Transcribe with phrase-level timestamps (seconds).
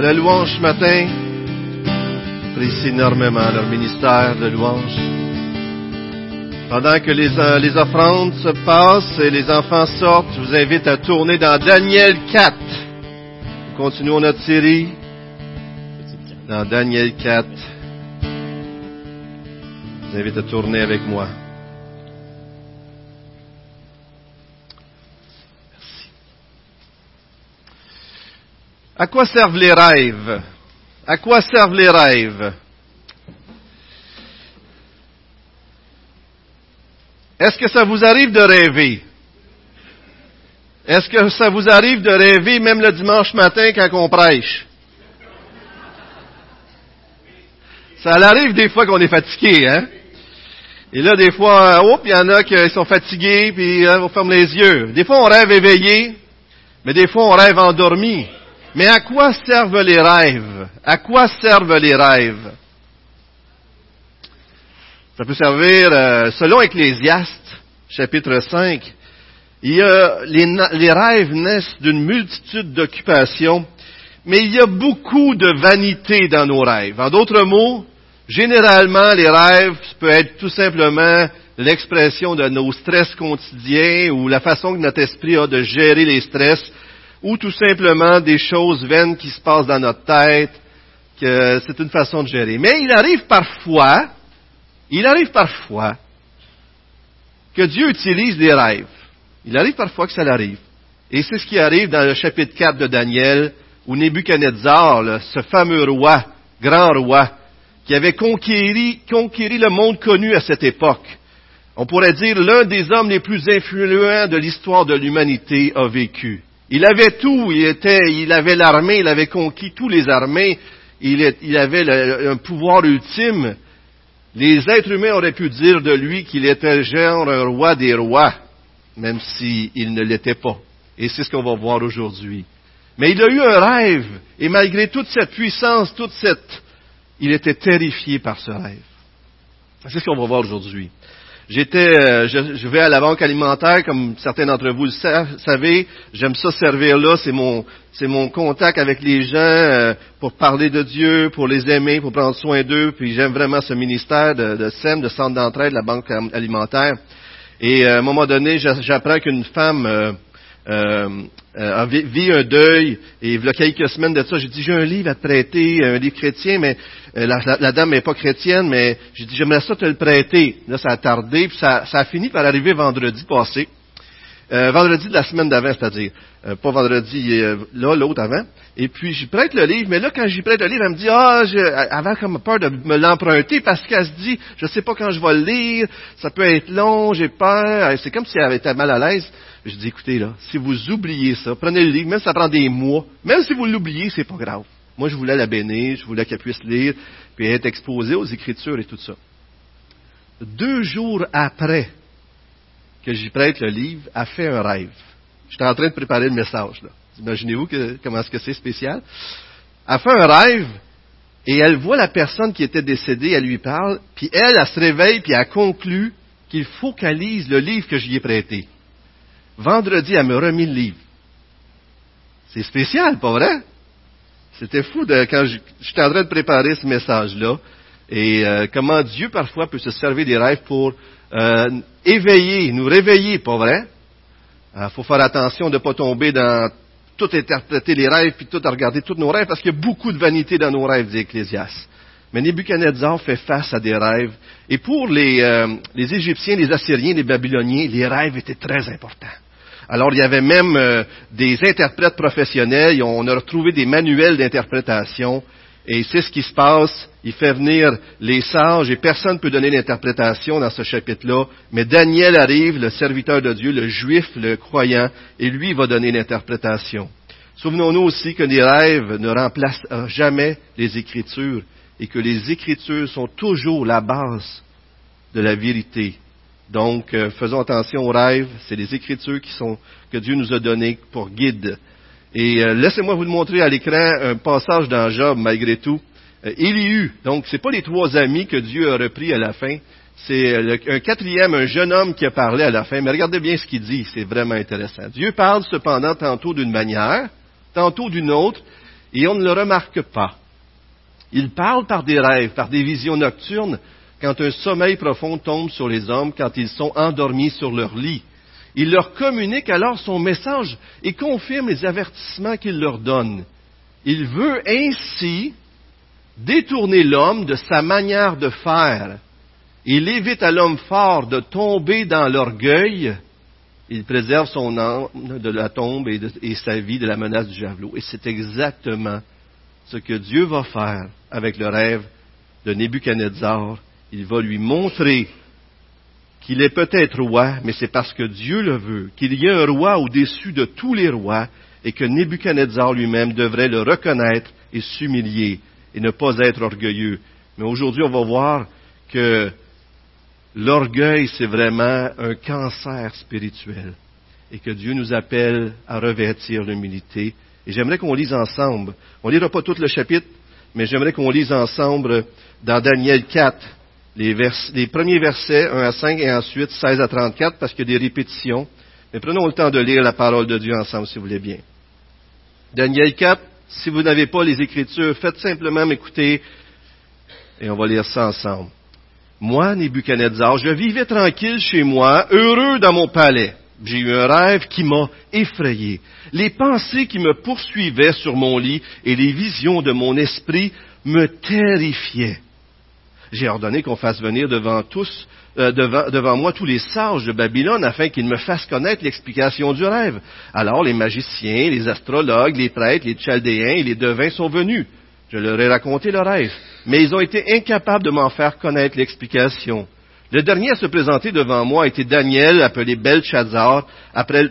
[0.00, 1.08] la louange ce matin.
[2.44, 4.96] J'apprécie énormément leur ministère de louange.
[6.68, 10.86] Pendant que les, euh, les offrandes se passent et les enfants sortent, je vous invite
[10.86, 12.56] à tourner dans Daniel 4.
[13.70, 14.88] Nous continuons notre série
[16.48, 17.46] dans Daniel 4.
[20.02, 21.26] Je vous invite à tourner avec moi.
[28.98, 30.42] À quoi servent les rêves?
[31.06, 32.52] À quoi servent les rêves?
[37.38, 39.04] Est-ce que ça vous arrive de rêver?
[40.86, 44.66] Est-ce que ça vous arrive de rêver même le dimanche matin quand on prêche?
[48.02, 49.86] Ça arrive des fois qu'on est fatigué, hein?
[50.92, 54.08] Et là, des fois, oh, il y en a qui sont fatigués, puis hein, on
[54.08, 54.86] ferme les yeux.
[54.92, 56.16] Des fois, on rêve éveillé,
[56.84, 58.26] mais des fois, on rêve endormi.
[58.74, 60.68] Mais à quoi servent les rêves?
[60.84, 62.52] À quoi servent les rêves?
[65.16, 67.56] Ça peut servir, euh, selon Ecclésiaste,
[67.88, 68.94] chapitre 5,
[69.62, 73.66] il y a, les, les rêves naissent d'une multitude d'occupations,
[74.24, 77.00] mais il y a beaucoup de vanité dans nos rêves.
[77.00, 77.84] En d'autres mots,
[78.28, 84.74] généralement, les rêves peuvent être tout simplement l'expression de nos stress quotidiens ou la façon
[84.74, 86.60] que notre esprit a de gérer les stress
[87.22, 90.52] ou tout simplement des choses vaines qui se passent dans notre tête,
[91.20, 92.58] que c'est une façon de gérer.
[92.58, 94.08] Mais il arrive parfois,
[94.90, 95.96] il arrive parfois
[97.54, 98.86] que Dieu utilise des rêves.
[99.44, 100.58] Il arrive parfois que ça l'arrive.
[101.10, 103.52] Et c'est ce qui arrive dans le chapitre 4 de Daniel,
[103.86, 106.24] où Nebuchadnezzar, ce fameux roi,
[106.60, 107.30] grand roi,
[107.86, 111.06] qui avait conquéri, conquéri le monde connu à cette époque,
[111.74, 116.42] on pourrait dire l'un des hommes les plus influents de l'histoire de l'humanité a vécu.
[116.70, 120.58] Il avait tout, il, était, il avait l'armée, il avait conquis tous les armées,
[121.00, 123.56] il, avait un pouvoir ultime.
[124.34, 128.34] Les êtres humains auraient pu dire de lui qu'il était genre un roi des rois,
[128.96, 130.58] même s'il ne l'était pas.
[130.98, 132.44] Et c'est ce qu'on va voir aujourd'hui.
[132.98, 134.06] Mais il a eu un rêve,
[134.38, 136.62] et malgré toute cette puissance, toute cette...
[137.20, 138.78] Il était terrifié par ce rêve.
[139.88, 140.90] C'est ce qu'on va voir aujourd'hui.
[141.48, 145.86] J'étais, euh, je, vais à la banque alimentaire, comme certains d'entre vous le savez.
[146.12, 147.16] J'aime ça servir là.
[147.16, 151.70] C'est mon, c'est mon contact avec les gens euh, pour parler de Dieu, pour les
[151.70, 152.92] aimer, pour prendre soin d'eux.
[152.92, 156.92] Puis j'aime vraiment ce ministère de, de SEM, de centre d'entraide de la banque alimentaire.
[157.60, 160.12] Et euh, à un moment donné, j'apprends qu'une femme euh,
[161.56, 164.74] euh, vit un deuil, et il y a quelques semaines de ça, j'ai dit, j'ai
[164.74, 166.76] un livre à te prêter, un livre chrétien, mais
[167.18, 170.58] euh, la, dame n'est pas chrétienne, mais j'ai dit, j'aimerais ça te le prêter.
[170.68, 173.68] Là, ça a tardé, puis ça, ça a fini par arriver vendredi passé.
[174.50, 176.10] Euh, vendredi de la semaine d'avant, c'est-à-dire,
[176.46, 178.44] euh, pas vendredi euh, là, l'autre avant.
[178.78, 180.96] Et puis, j'y prête le livre, mais là, quand j'y prête le livre, elle me
[180.96, 184.80] dit, ah, elle avait comme peur de me l'emprunter parce qu'elle se dit, je sais
[184.80, 187.98] pas quand je vais le lire, ça peut être long, j'ai peur.
[188.02, 189.30] C'est comme si elle était mal à l'aise.
[189.66, 192.48] Je dis, écoutez, là, si vous oubliez ça, prenez le livre, même si ça prend
[192.48, 194.62] des mois, même si vous l'oubliez, c'est pas grave.
[194.98, 196.92] Moi, je voulais la bénir, je voulais qu'elle puisse lire,
[197.36, 199.14] puis être exposée aux Écritures et tout ça.
[200.40, 201.88] Deux jours après
[203.04, 204.90] que j'y prête le livre, a fait un rêve.
[205.48, 206.82] J'étais en train de préparer le message.
[206.82, 206.90] Là.
[207.20, 207.68] Imaginez-vous
[208.02, 209.02] comment est-ce que c'est spécial.
[209.88, 210.68] Elle fait un rêve
[211.46, 214.78] et elle voit la personne qui était décédée, elle lui parle, puis elle, elle se
[214.78, 216.12] réveille, puis elle conclut
[216.48, 218.68] qu'il faut qu'elle lise le livre que j'y ai prêté.
[219.56, 220.96] Vendredi, elle me remis le livre.
[222.48, 223.62] C'est spécial, pas vrai?
[224.58, 225.44] C'était fou de, quand
[225.80, 227.58] j'étais en train de préparer ce message-là,
[228.10, 230.94] et euh, comment Dieu parfois peut se servir des rêves pour
[231.32, 231.70] euh,
[232.04, 233.84] éveiller, nous réveiller, pas vrai?
[234.74, 236.70] Il euh, faut faire attention de ne pas tomber dans
[237.16, 239.80] tout interpréter les rêves, puis tout à regarder tous nos rêves, parce qu'il y a
[239.80, 241.86] beaucoup de vanité dans nos rêves, dit Ecclésias.
[242.32, 244.32] Mais Nebuchadnezzar fait face à des rêves.
[244.68, 249.26] Et pour les, euh, les Égyptiens, les Assyriens, les Babyloniens, les rêves étaient très importants.
[249.88, 255.42] Alors il y avait même euh, des interprètes professionnels, on a retrouvé des manuels d'interprétation
[255.90, 257.08] et c'est ce qui se passe.
[257.24, 261.46] Il fait venir les sages et personne ne peut donner l'interprétation dans ce chapitre-là.
[261.72, 265.08] Mais Daniel arrive, le serviteur de Dieu, le juif, le croyant,
[265.38, 267.08] et lui va donner l'interprétation.
[267.56, 271.62] Souvenons-nous aussi que les rêves ne remplacent jamais les Écritures
[271.98, 274.62] et que les Écritures sont toujours la base
[275.34, 276.16] de la vérité.
[276.70, 278.48] Donc, euh, faisons attention aux rêves.
[278.68, 279.78] C'est les Écritures qui sont,
[280.12, 281.78] que Dieu nous a données pour guide
[282.34, 286.00] et euh, laissez-moi vous montrer à l'écran un passage dans Job, malgré tout.
[286.44, 289.78] Euh, Élihu, donc c'est pas les trois amis que Dieu a repris à la fin,
[290.26, 293.40] c'est euh, un quatrième, un jeune homme qui a parlé à la fin, mais regardez
[293.40, 295.08] bien ce qu'il dit, c'est vraiment intéressant.
[295.08, 297.28] Dieu parle cependant tantôt d'une manière,
[297.72, 298.60] tantôt d'une autre,
[299.12, 300.36] et on ne le remarque pas.
[301.32, 303.78] Il parle par des rêves, par des visions nocturnes,
[304.20, 308.22] quand un sommeil profond tombe sur les hommes, quand ils sont endormis sur leur lit.
[308.74, 313.44] Il leur communique alors son message et confirme les avertissements qu'il leur donne.
[314.04, 315.54] Il veut ainsi
[316.36, 319.18] détourner l'homme de sa manière de faire.
[319.84, 323.16] Il évite à l'homme fort de tomber dans l'orgueil.
[323.88, 327.58] Il préserve son âme de la tombe et, et, sa vie de la menace du
[327.58, 327.94] javelot.
[327.96, 329.20] Et c'est exactement
[329.86, 332.04] ce que Dieu va faire avec le rêve
[332.66, 333.78] de Nebuchadnezzar.
[334.12, 335.28] Il va lui montrer
[336.40, 339.66] qu'il est peut-être roi, mais c'est parce que Dieu le veut, qu'il y a un
[339.66, 341.48] roi au-dessus de tous les rois,
[341.84, 345.60] et que Nebuchadnezzar lui-même devrait le reconnaître et s'humilier
[345.94, 347.20] et ne pas être orgueilleux.
[347.56, 348.66] Mais aujourd'hui, on va voir
[349.10, 349.50] que
[350.54, 353.94] l'orgueil, c'est vraiment un cancer spirituel
[354.50, 357.34] et que Dieu nous appelle à revêtir l'humilité.
[357.66, 358.94] Et j'aimerais qu'on lise ensemble.
[359.22, 360.26] On ne lira pas tout le chapitre,
[360.74, 362.24] mais j'aimerais qu'on lise ensemble
[362.64, 363.56] dans Daniel 4,
[364.16, 364.36] les,
[364.74, 367.98] les, premiers versets 1 à 5 et ensuite 16 à 34 parce qu'il y a
[367.98, 368.66] des répétitions.
[369.12, 371.58] Mais prenons le temps de lire la parole de Dieu ensemble, si vous voulez bien.
[372.74, 376.42] Daniel 4, si vous n'avez pas les Écritures, faites simplement m'écouter
[377.60, 378.70] et on va lire ça ensemble.
[379.40, 383.54] Moi, Nebuchadnezzar, je vivais tranquille chez moi, heureux dans mon palais.
[383.84, 386.00] J'ai eu un rêve qui m'a effrayé.
[386.32, 390.72] Les pensées qui me poursuivaient sur mon lit et les visions de mon esprit
[391.04, 392.40] me terrifiaient.
[393.32, 395.28] J'ai ordonné qu'on fasse venir devant tous,
[395.58, 399.72] euh, devant, devant, moi tous les sages de Babylone afin qu'ils me fassent connaître l'explication
[399.72, 400.20] du rêve.
[400.54, 404.86] Alors les magiciens, les astrologues, les prêtres, les chaldéens et les devins sont venus.
[405.30, 406.52] Je leur ai raconté le rêve,
[406.86, 409.86] mais ils ont été incapables de m'en faire connaître l'explication.
[410.30, 413.86] Le dernier à se présenter devant moi était Daniel, appelé Belshazzar,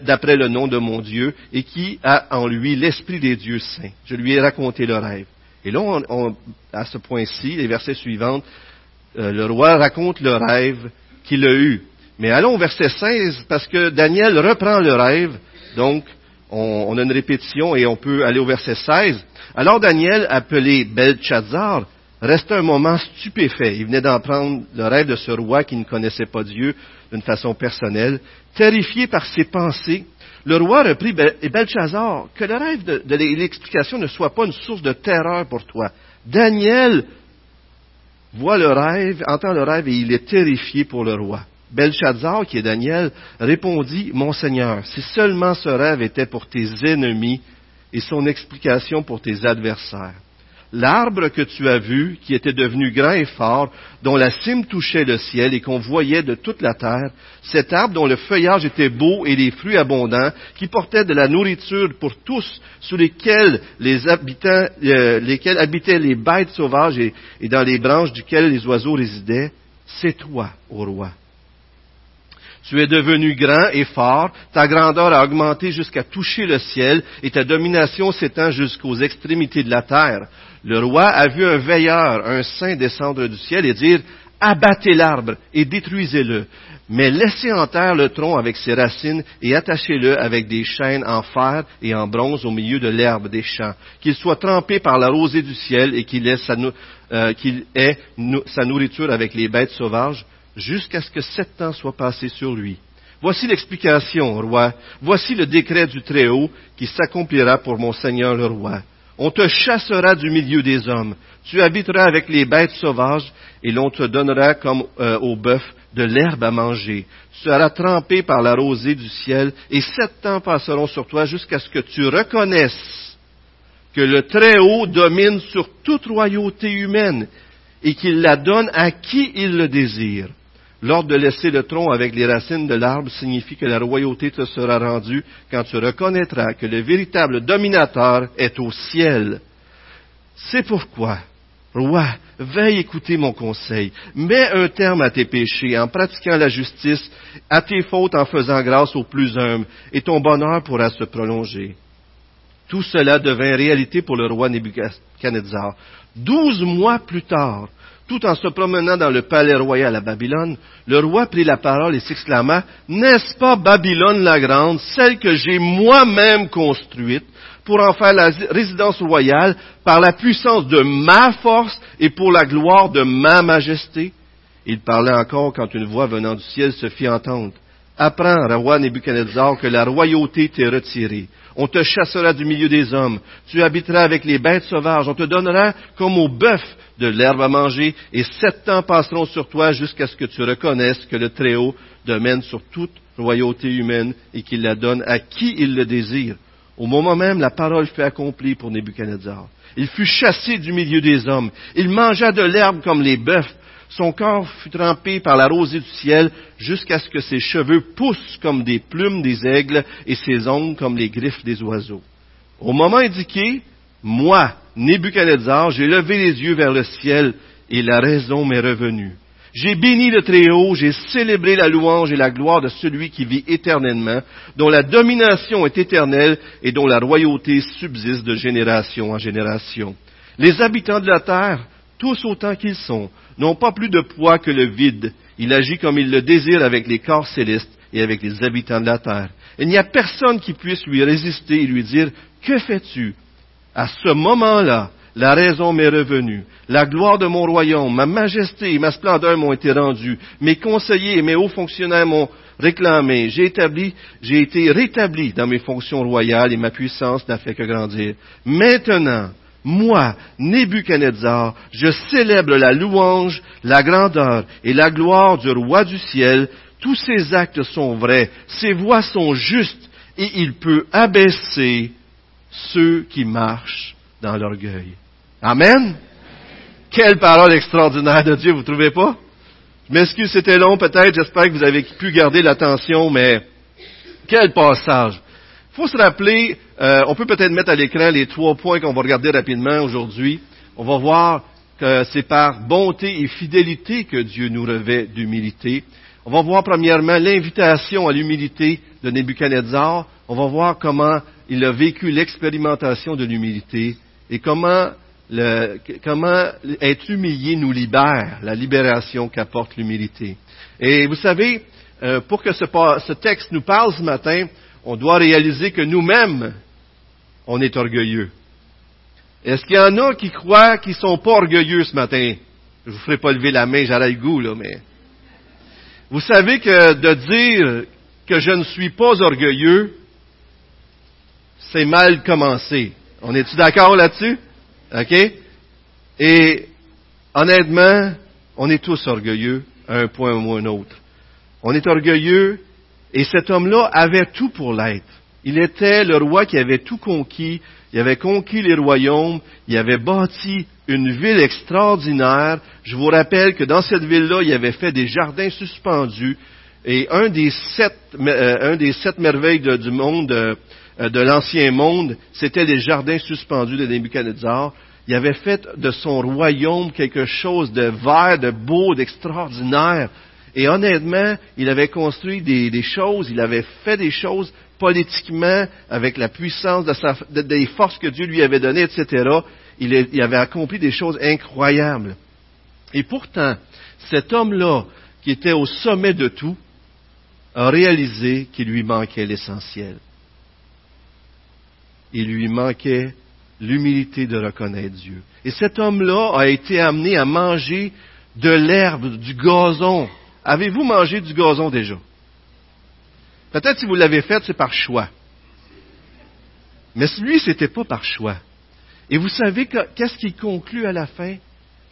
[0.03, 3.91] d'après le nom de mon Dieu, et qui a en lui l'esprit des dieux saints.
[4.05, 5.27] Je lui ai raconté le rêve.
[5.63, 6.35] Et là, on,
[6.73, 8.41] à ce point-ci, les versets suivants,
[9.17, 10.89] le roi raconte le rêve
[11.23, 11.81] qu'il a eu.
[12.19, 15.37] Mais allons au verset 16, parce que Daniel reprend le rêve,
[15.75, 16.03] donc
[16.49, 19.23] on, a une répétition et on peut aller au verset 16.
[19.55, 21.85] Alors Daniel, appelé Belshazzar,
[22.21, 23.77] resta un moment stupéfait.
[23.77, 26.73] Il venait d'apprendre le rêve de ce roi qui ne connaissait pas Dieu
[27.11, 28.19] d'une façon personnelle.
[28.55, 30.05] Terrifié par ses pensées,
[30.45, 34.93] le roi reprit Belshazzar, que le rêve de l'explication ne soit pas une source de
[34.93, 35.91] terreur pour toi.
[36.25, 37.03] Daniel
[38.37, 41.41] voit le rêve, entend le rêve et il est terrifié pour le roi.
[41.71, 47.41] Belshazzar, qui est Daniel, répondit, Mon Seigneur, si seulement ce rêve était pour tes ennemis
[47.91, 50.15] et son explication pour tes adversaires.
[50.73, 53.71] L'arbre que tu as vu, qui était devenu grand et fort,
[54.03, 57.11] dont la cime touchait le ciel et qu'on voyait de toute la terre,
[57.41, 61.29] cet arbre dont le feuillage était beau et les fruits abondants, qui portait de la
[61.29, 67.47] nourriture pour tous, sous lesquels les habitants, euh, lesquels habitaient les bêtes sauvages et, et
[67.47, 69.51] dans les branches duquel les oiseaux résidaient,
[69.85, 71.11] c'est toi, ô roi.
[72.69, 77.31] Tu es devenu grand et fort, ta grandeur a augmenté jusqu'à toucher le ciel, et
[77.31, 80.27] ta domination s'étend jusqu'aux extrémités de la terre.
[80.67, 84.01] Le roi a vu un veilleur, un saint descendre du ciel et dire,
[84.37, 86.45] abattez l'arbre et détruisez-le,
[86.89, 91.21] mais laissez en terre le tronc avec ses racines et attachez-le avec des chaînes en
[91.21, 95.07] fer et en bronze au milieu de l'herbe des champs, qu'il soit trempé par la
[95.07, 96.57] rosée du ciel et qu'il ait, sa,
[97.13, 100.25] euh, nourriture avec les bêtes sauvages
[100.57, 102.75] jusqu'à ce que sept ans soient passés sur lui.
[103.21, 104.73] Voici l'explication, roi.
[105.01, 108.81] Voici le décret du Très-Haut qui s'accomplira pour mon Seigneur le roi.
[109.17, 111.15] On te chassera du milieu des hommes.
[111.45, 113.31] Tu habiteras avec les bêtes sauvages
[113.63, 117.05] et l'on te donnera comme euh, au bœuf de l'herbe à manger.
[117.33, 121.59] Tu seras trempé par la rosée du ciel et sept ans passeront sur toi jusqu'à
[121.59, 123.07] ce que tu reconnaisses
[123.97, 127.27] que le Très-Haut domine sur toute royauté humaine
[127.81, 130.27] et qu'il la donne à qui il le désire.
[130.81, 134.45] L'ordre de laisser le tronc avec les racines de l'arbre signifie que la royauté te
[134.45, 139.41] sera rendue quand tu reconnaîtras que le véritable dominateur est au ciel.
[140.35, 141.17] C'est pourquoi,
[141.73, 142.05] roi,
[142.37, 143.91] veille écouter mon conseil.
[144.13, 147.09] Mets un terme à tes péchés en pratiquant la justice,
[147.49, 151.75] à tes fautes en faisant grâce aux plus humbles, et ton bonheur pourra se prolonger.
[152.67, 155.75] Tout cela devint réalité pour le roi Nebuchadnezzar.
[156.15, 157.69] Douze mois plus tard,
[158.07, 161.95] tout en se promenant dans le palais royal à Babylone, le roi prit la parole
[161.95, 167.25] et s'exclama, N'est-ce pas Babylone la grande, celle que j'ai moi-même construite
[167.65, 172.45] pour en faire la résidence royale par la puissance de ma force et pour la
[172.45, 174.13] gloire de ma majesté?
[174.65, 177.53] Il parlait encore quand une voix venant du ciel se fit entendre.
[177.97, 181.27] Apprends, roi Nebuchadnezzar, que la royauté t'est retirée.
[181.57, 183.19] On te chassera du milieu des hommes.
[183.47, 185.07] Tu habiteras avec les bêtes sauvages.
[185.07, 186.61] On te donnera comme au bœuf
[186.99, 191.05] de l'herbe à manger, et sept ans passeront sur toi jusqu'à ce que tu reconnaisses
[191.05, 195.75] que le Très-Haut domine sur toute royauté humaine et qu'il la donne à qui il
[195.75, 196.35] le désire.
[196.77, 199.47] Au moment même, la parole fut accomplie pour Nebuchadnezzar.
[199.75, 201.49] Il fut chassé du milieu des hommes.
[201.75, 203.53] Il mangea de l'herbe comme les bœufs.
[203.89, 208.37] Son corps fut trempé par la rosée du ciel jusqu'à ce que ses cheveux poussent
[208.41, 212.01] comme des plumes des aigles et ses ongles comme les griffes des oiseaux.
[212.59, 213.61] Au moment indiqué,
[214.03, 217.33] moi, Nebuchadnezzar, j'ai levé les yeux vers le ciel
[217.69, 219.13] et la raison m'est revenue.
[219.53, 223.43] J'ai béni le Très-Haut, j'ai célébré la louange et la gloire de celui qui vit
[223.47, 224.21] éternellement,
[224.55, 229.95] dont la domination est éternelle et dont la royauté subsiste de génération en génération.
[230.37, 231.65] Les habitants de la terre,
[231.97, 235.13] tous autant qu'ils sont, n'ont pas plus de poids que le vide.
[235.37, 238.85] Il agit comme il le désire avec les corps célestes et avec les habitants de
[238.85, 239.29] la terre.
[239.59, 242.09] Il n'y a personne qui puisse lui résister et lui dire,
[242.43, 243.15] que fais-tu?
[243.73, 246.43] À ce moment-là, la raison m'est revenue.
[246.69, 250.19] La gloire de mon royaume, ma majesté et ma splendeur m'ont été rendues.
[250.39, 252.29] Mes conseillers et mes hauts fonctionnaires m'ont
[252.59, 253.29] réclamé.
[253.29, 253.51] J'ai
[254.21, 258.15] j'ai été rétabli dans mes fonctions royales et ma puissance n'a fait que grandir.
[258.45, 259.29] Maintenant,
[259.67, 266.47] moi, Nebuchadnezzar, je célèbre la louange, la grandeur et la gloire du roi du ciel.
[266.79, 271.91] Tous ses actes sont vrais, ses voix sont justes et il peut abaisser
[272.49, 274.93] ceux qui marchent dans l'orgueil.
[275.41, 275.97] Amen.
[276.89, 279.17] Quelle parole extraordinaire de Dieu, vous trouvez pas?
[279.89, 283.41] Je m'excuse, c'était long peut-être, j'espère que vous avez pu garder l'attention, mais
[284.27, 285.19] quel passage.
[285.77, 289.01] Faut se rappeler, euh, on peut peut-être mettre à l'écran les trois points qu'on va
[289.03, 290.39] regarder rapidement aujourd'hui.
[290.75, 291.43] On va voir
[291.79, 295.83] que c'est par bonté et fidélité que Dieu nous revêt d'humilité.
[296.25, 300.07] On va voir premièrement l'invitation à l'humilité de Nebuchadnezzar.
[300.27, 303.97] On va voir comment il a vécu l'expérimentation de l'humilité
[304.31, 304.87] et comment
[305.29, 306.43] le, comment
[306.81, 310.37] être humilié nous libère, la libération qu'apporte l'humilité.
[310.79, 311.61] Et vous savez,
[312.01, 314.47] euh, pour que ce, ce, texte nous parle ce matin,
[314.87, 316.53] on doit réaliser que nous-mêmes,
[317.45, 318.29] on est orgueilleux.
[319.43, 322.35] Est-ce qu'il y en a qui croient qu'ils sont pas orgueilleux ce matin?
[322.85, 324.79] Je vous ferai pas lever la main, j'aurai le goût, là, mais.
[326.09, 327.83] Vous savez que de dire
[328.25, 329.93] que je ne suis pas orgueilleux,
[331.73, 332.93] c'est mal commencé.
[333.21, 334.39] On est-tu d'accord là-dessus?
[334.95, 335.31] OK?
[336.17, 336.69] Et
[337.33, 338.13] honnêtement,
[338.55, 340.95] on est tous orgueilleux à un point ou à un autre.
[341.61, 342.61] On est orgueilleux
[343.17, 345.03] et cet homme-là avait tout pour l'être.
[345.43, 347.59] Il était le roi qui avait tout conquis,
[347.91, 352.59] il avait conquis les royaumes, il avait bâti une ville extraordinaire.
[352.83, 356.37] Je vous rappelle que dans cette ville-là, il avait fait des jardins suspendus.
[356.85, 362.17] Et un des sept, euh, un des sept merveilles du monde, euh, de l'ancien monde,
[362.33, 364.73] c'était les jardins suspendus de Nebuchadnezzar.
[365.07, 370.09] Il avait fait de son royaume quelque chose de vert, de beau, d'extraordinaire.
[370.55, 376.29] Et honnêtement, il avait construit des, choses, il avait fait des choses politiquement avec la
[376.29, 376.85] puissance
[377.31, 379.41] des forces que Dieu lui avait données, etc.
[379.79, 382.15] Il, avait accompli des choses incroyables.
[382.93, 383.55] Et pourtant,
[384.09, 384.85] cet homme-là,
[385.23, 386.57] qui était au sommet de tout,
[387.53, 389.97] a réalisé qu'il lui manquait l'essentiel
[392.13, 393.13] il lui manquait
[393.59, 395.21] l'humilité de reconnaître Dieu.
[395.43, 397.91] Et cet homme-là a été amené à manger
[398.35, 400.07] de l'herbe, du gazon.
[400.47, 401.97] Avez-vous mangé du gazon déjà?
[403.51, 405.09] Peut-être si vous l'avez fait, c'est par choix.
[406.95, 408.37] Mais lui, c'était pas par choix.
[409.09, 411.35] Et vous savez qu'est-ce qu'il conclut à la fin?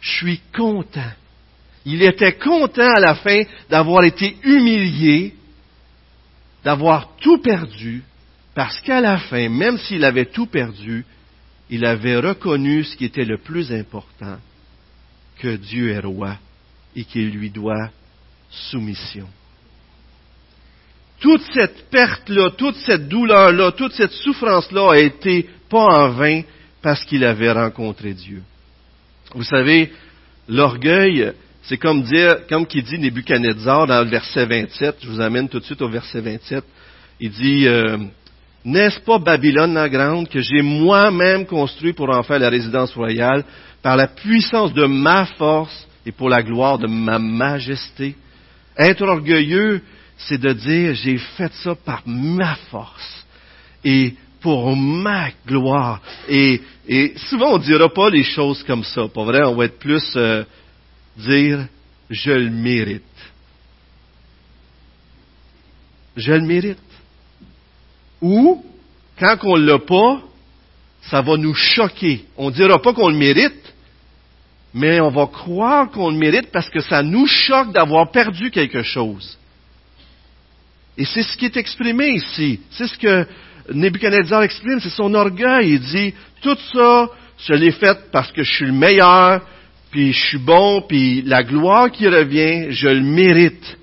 [0.00, 1.12] Je suis content.
[1.84, 5.34] Il était content à la fin d'avoir été humilié,
[6.64, 8.02] d'avoir tout perdu,
[8.54, 11.04] parce qu'à la fin, même s'il avait tout perdu,
[11.68, 14.38] il avait reconnu ce qui était le plus important,
[15.40, 16.38] que Dieu est roi
[16.94, 17.90] et qu'il lui doit
[18.50, 19.26] soumission.
[21.20, 26.42] Toute cette perte-là, toute cette douleur-là, toute cette souffrance-là a été pas en vain
[26.82, 28.42] parce qu'il avait rencontré Dieu.
[29.34, 29.92] Vous savez,
[30.48, 35.48] l'orgueil, c'est comme dire, comme qui dit Nebuchadnezzar dans le verset 27, je vous amène
[35.48, 36.62] tout de suite au verset 27,
[37.18, 37.96] il dit, euh,
[38.64, 43.44] n'est-ce pas Babylone la grande que j'ai moi-même construit pour en faire la résidence royale
[43.82, 48.14] par la puissance de ma force et pour la gloire de ma majesté?
[48.78, 49.82] Être orgueilleux,
[50.18, 53.24] c'est de dire j'ai fait ça par ma force
[53.84, 56.00] et pour ma gloire.
[56.28, 56.60] Et,
[57.28, 59.42] souvent on ne dira pas les choses comme ça, pas vrai?
[59.44, 60.44] On va être plus euh,
[61.16, 61.66] dire
[62.10, 63.02] je le mérite.
[66.16, 66.78] Je le mérite.
[68.22, 68.64] Ou
[69.18, 70.22] quand on l'a pas,
[71.02, 72.24] ça va nous choquer.
[72.36, 73.74] On dira pas qu'on le mérite,
[74.76, 78.82] mais on va croire qu'on le mérite parce que ça nous choque d'avoir perdu quelque
[78.82, 79.38] chose.
[80.98, 82.60] Et c'est ce qui est exprimé ici.
[82.72, 83.26] C'est ce que
[83.72, 85.72] Nebuchadnezzar exprime, c'est son orgueil.
[85.72, 89.40] Il dit, tout ça, je l'ai fait parce que je suis le meilleur,
[89.90, 93.78] puis je suis bon, puis la gloire qui revient, je le mérite.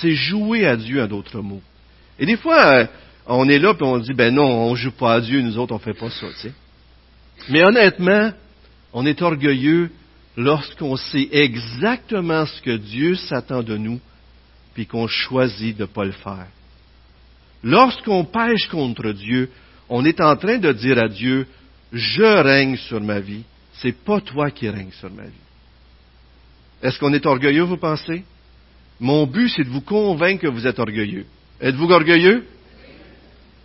[0.00, 1.62] C'est jouer à Dieu, en d'autres mots.
[2.20, 2.86] Et des fois, euh,
[3.26, 5.74] on est là, puis on dit, ben non, on joue pas à Dieu, nous autres,
[5.74, 6.28] on fait pas ça.
[7.48, 8.30] Mais honnêtement,
[8.92, 9.90] on est orgueilleux
[10.36, 14.00] lorsqu'on sait exactement ce que Dieu s'attend de nous,
[14.74, 16.48] puis qu'on choisit de ne pas le faire.
[17.62, 19.50] Lorsqu'on pêche contre Dieu,
[19.88, 21.46] on est en train de dire à Dieu,
[21.92, 25.32] je règne sur ma vie, c'est pas toi qui règne sur ma vie.
[26.82, 28.22] Est-ce qu'on est orgueilleux, vous pensez?
[29.00, 31.26] Mon but, c'est de vous convaincre que vous êtes orgueilleux.
[31.60, 32.44] Êtes-vous orgueilleux?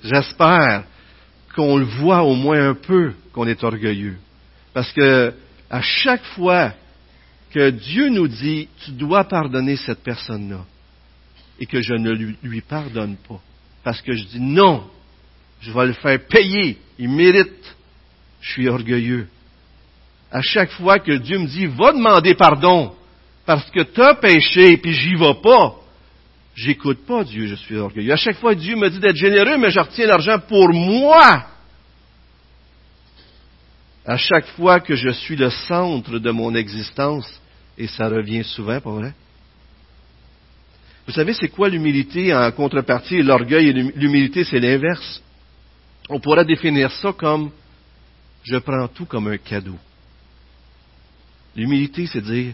[0.04, 0.86] J'espère
[1.56, 4.18] qu'on le voit au moins un peu qu'on est orgueilleux.
[4.74, 5.34] Parce que
[5.72, 6.74] à chaque fois
[7.52, 10.66] que Dieu nous dit, tu dois pardonner cette personne-là,
[11.60, 13.40] et que je ne lui, pardonne pas,
[13.84, 14.84] parce que je dis non,
[15.62, 17.76] je vais le faire payer, il mérite,
[18.42, 19.28] je suis orgueilleux.
[20.30, 22.94] À chaque fois que Dieu me dit, va demander pardon,
[23.46, 25.76] parce que tu as péché, puis j'y vais pas,
[26.54, 28.12] j'écoute pas Dieu, je suis orgueilleux.
[28.12, 31.51] À chaque fois, Dieu me dit d'être généreux, mais je retiens l'argent pour moi.
[34.06, 37.28] À chaque fois que je suis le centre de mon existence,
[37.78, 39.14] et ça revient souvent, pas vrai?
[41.06, 45.22] Vous savez, c'est quoi l'humilité en contrepartie l'orgueil et l'humilité, c'est l'inverse.
[46.10, 47.52] On pourrait définir ça comme
[48.44, 49.78] je prends tout comme un cadeau.
[51.56, 52.54] L'humilité, c'est dire,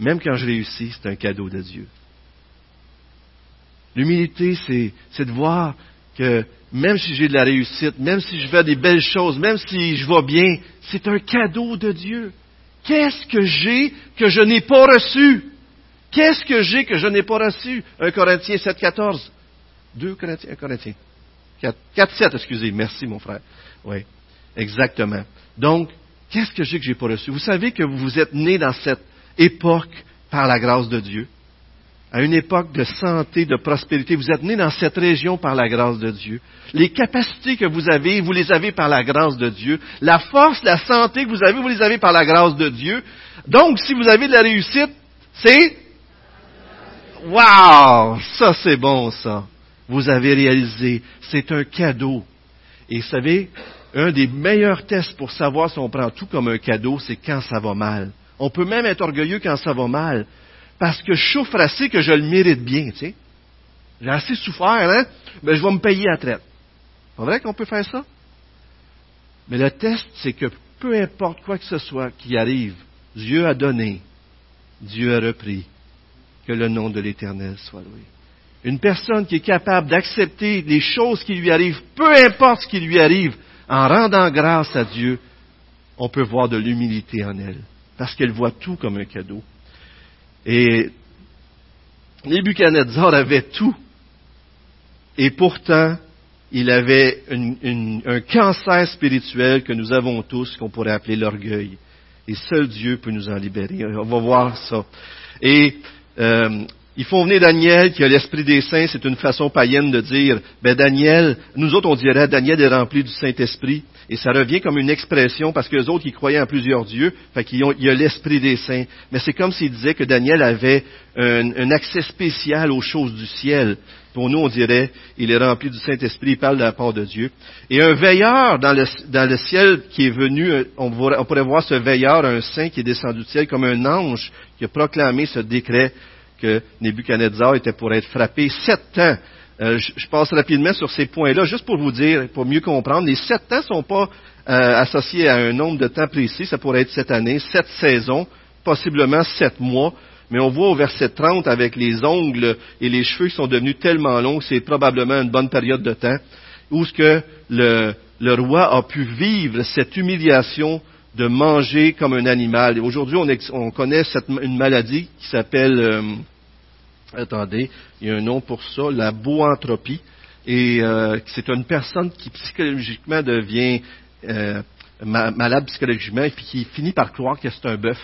[0.00, 1.86] même quand je réussis, c'est un cadeau de Dieu.
[3.94, 4.56] L'humilité,
[5.10, 5.74] c'est de voir
[6.16, 9.58] que même si j'ai de la réussite, même si je fais des belles choses, même
[9.58, 12.32] si je vais bien, c'est un cadeau de Dieu.
[12.84, 15.44] Qu'est-ce que j'ai que je n'ai pas reçu?
[16.10, 17.84] Qu'est-ce que j'ai que je n'ai pas reçu?
[18.00, 19.30] 1 Corinthiens 7, 14.
[19.94, 20.94] 2 Corinthiens, 1 Corinthiens.
[21.60, 23.40] 4, 4 7, excusez, merci mon frère.
[23.84, 24.04] Oui,
[24.56, 25.24] exactement.
[25.56, 25.90] Donc,
[26.30, 27.30] qu'est-ce que j'ai que je n'ai pas reçu?
[27.30, 29.02] Vous savez que vous êtes né dans cette
[29.38, 29.94] époque
[30.30, 31.28] par la grâce de Dieu
[32.12, 34.16] à une époque de santé, de prospérité.
[34.16, 36.40] Vous êtes né dans cette région par la grâce de Dieu.
[36.74, 39.80] Les capacités que vous avez, vous les avez par la grâce de Dieu.
[40.02, 43.02] La force, la santé que vous avez, vous les avez par la grâce de Dieu.
[43.48, 44.90] Donc, si vous avez de la réussite,
[45.32, 45.78] c'est...
[47.24, 48.18] Wow!
[48.34, 49.44] Ça, c'est bon, ça.
[49.88, 51.02] Vous avez réalisé.
[51.22, 52.24] C'est un cadeau.
[52.90, 53.48] Et savez,
[53.94, 57.40] un des meilleurs tests pour savoir si on prend tout comme un cadeau, c'est quand
[57.40, 58.10] ça va mal.
[58.38, 60.26] On peut même être orgueilleux quand ça va mal
[60.82, 63.14] parce que je souffre assez que je le mérite bien, tu sais.
[64.00, 65.04] J'ai assez souffert, hein?
[65.40, 66.42] Ben, je vais me payer à traite.
[67.14, 68.04] C'est vrai qu'on peut faire ça?
[69.48, 70.46] Mais le test, c'est que
[70.80, 72.74] peu importe quoi que ce soit qui arrive,
[73.14, 74.00] Dieu a donné,
[74.80, 75.66] Dieu a repris.
[76.48, 78.02] Que le nom de l'Éternel soit loué.
[78.64, 82.80] Une personne qui est capable d'accepter les choses qui lui arrivent, peu importe ce qui
[82.80, 83.36] lui arrive,
[83.68, 85.20] en rendant grâce à Dieu,
[85.96, 87.62] on peut voir de l'humilité en elle,
[87.96, 89.44] parce qu'elle voit tout comme un cadeau.
[90.46, 90.90] Et
[92.24, 93.74] Nebuchadnezzar avait tout.
[95.18, 95.96] Et pourtant,
[96.50, 101.78] il avait un cancer spirituel que nous avons tous, qu'on pourrait appeler l'orgueil.
[102.28, 103.84] Et seul Dieu peut nous en libérer.
[103.84, 104.84] On va voir ça.
[105.40, 105.76] Et
[106.18, 106.64] euh,
[106.96, 108.86] il faut venir Daniel qui a l'esprit des saints.
[108.86, 113.02] C'est une façon païenne de dire, ben Daniel, nous autres on dirait Daniel est rempli
[113.02, 113.82] du Saint-Esprit.
[114.10, 117.14] Et ça revient comme une expression parce que les autres, ils croyaient en plusieurs dieux,
[117.32, 118.84] fait qu'il y a l'esprit des saints.
[119.10, 120.84] Mais c'est comme s'il disait que Daniel avait
[121.16, 123.78] un, accès spécial aux choses du ciel.
[124.12, 127.06] Pour nous, on dirait, il est rempli du Saint-Esprit, il parle de la part de
[127.06, 127.30] Dieu.
[127.70, 132.42] Et un veilleur dans le, ciel qui est venu, on, pourrait voir ce veilleur, un
[132.42, 135.92] saint qui est descendu du ciel comme un ange qui a proclamé ce décret
[136.42, 139.16] que Nebuchadnezzar était pour être frappé sept ans
[139.60, 143.06] euh, je, passe rapidement sur ces points-là, juste pour vous dire, pour mieux comprendre.
[143.06, 144.08] Les sept temps ne sont pas
[144.48, 146.46] euh, associés à un nombre de temps précis.
[146.46, 148.26] Ça pourrait être cette année, sept saisons,
[148.64, 149.92] possiblement sept mois.
[150.30, 153.78] Mais on voit au verset 30 avec les ongles et les cheveux qui sont devenus
[153.78, 156.16] tellement longs, c'est probablement une bonne période de temps
[156.70, 157.94] où ce que le,
[158.34, 160.80] roi a pu vivre cette humiliation
[161.14, 162.80] de manger comme un animal.
[162.80, 163.18] Aujourd'hui,
[163.52, 164.02] on, connaît
[164.40, 166.02] une maladie qui s'appelle euh,
[167.16, 167.70] attendez,
[168.00, 170.00] il y a un nom pour ça, la boantropie.
[170.46, 173.80] Et euh, c'est une personne qui psychologiquement devient
[174.28, 174.62] euh,
[175.04, 177.98] malade psychologiquement et qui finit par croire que c'est un bœuf.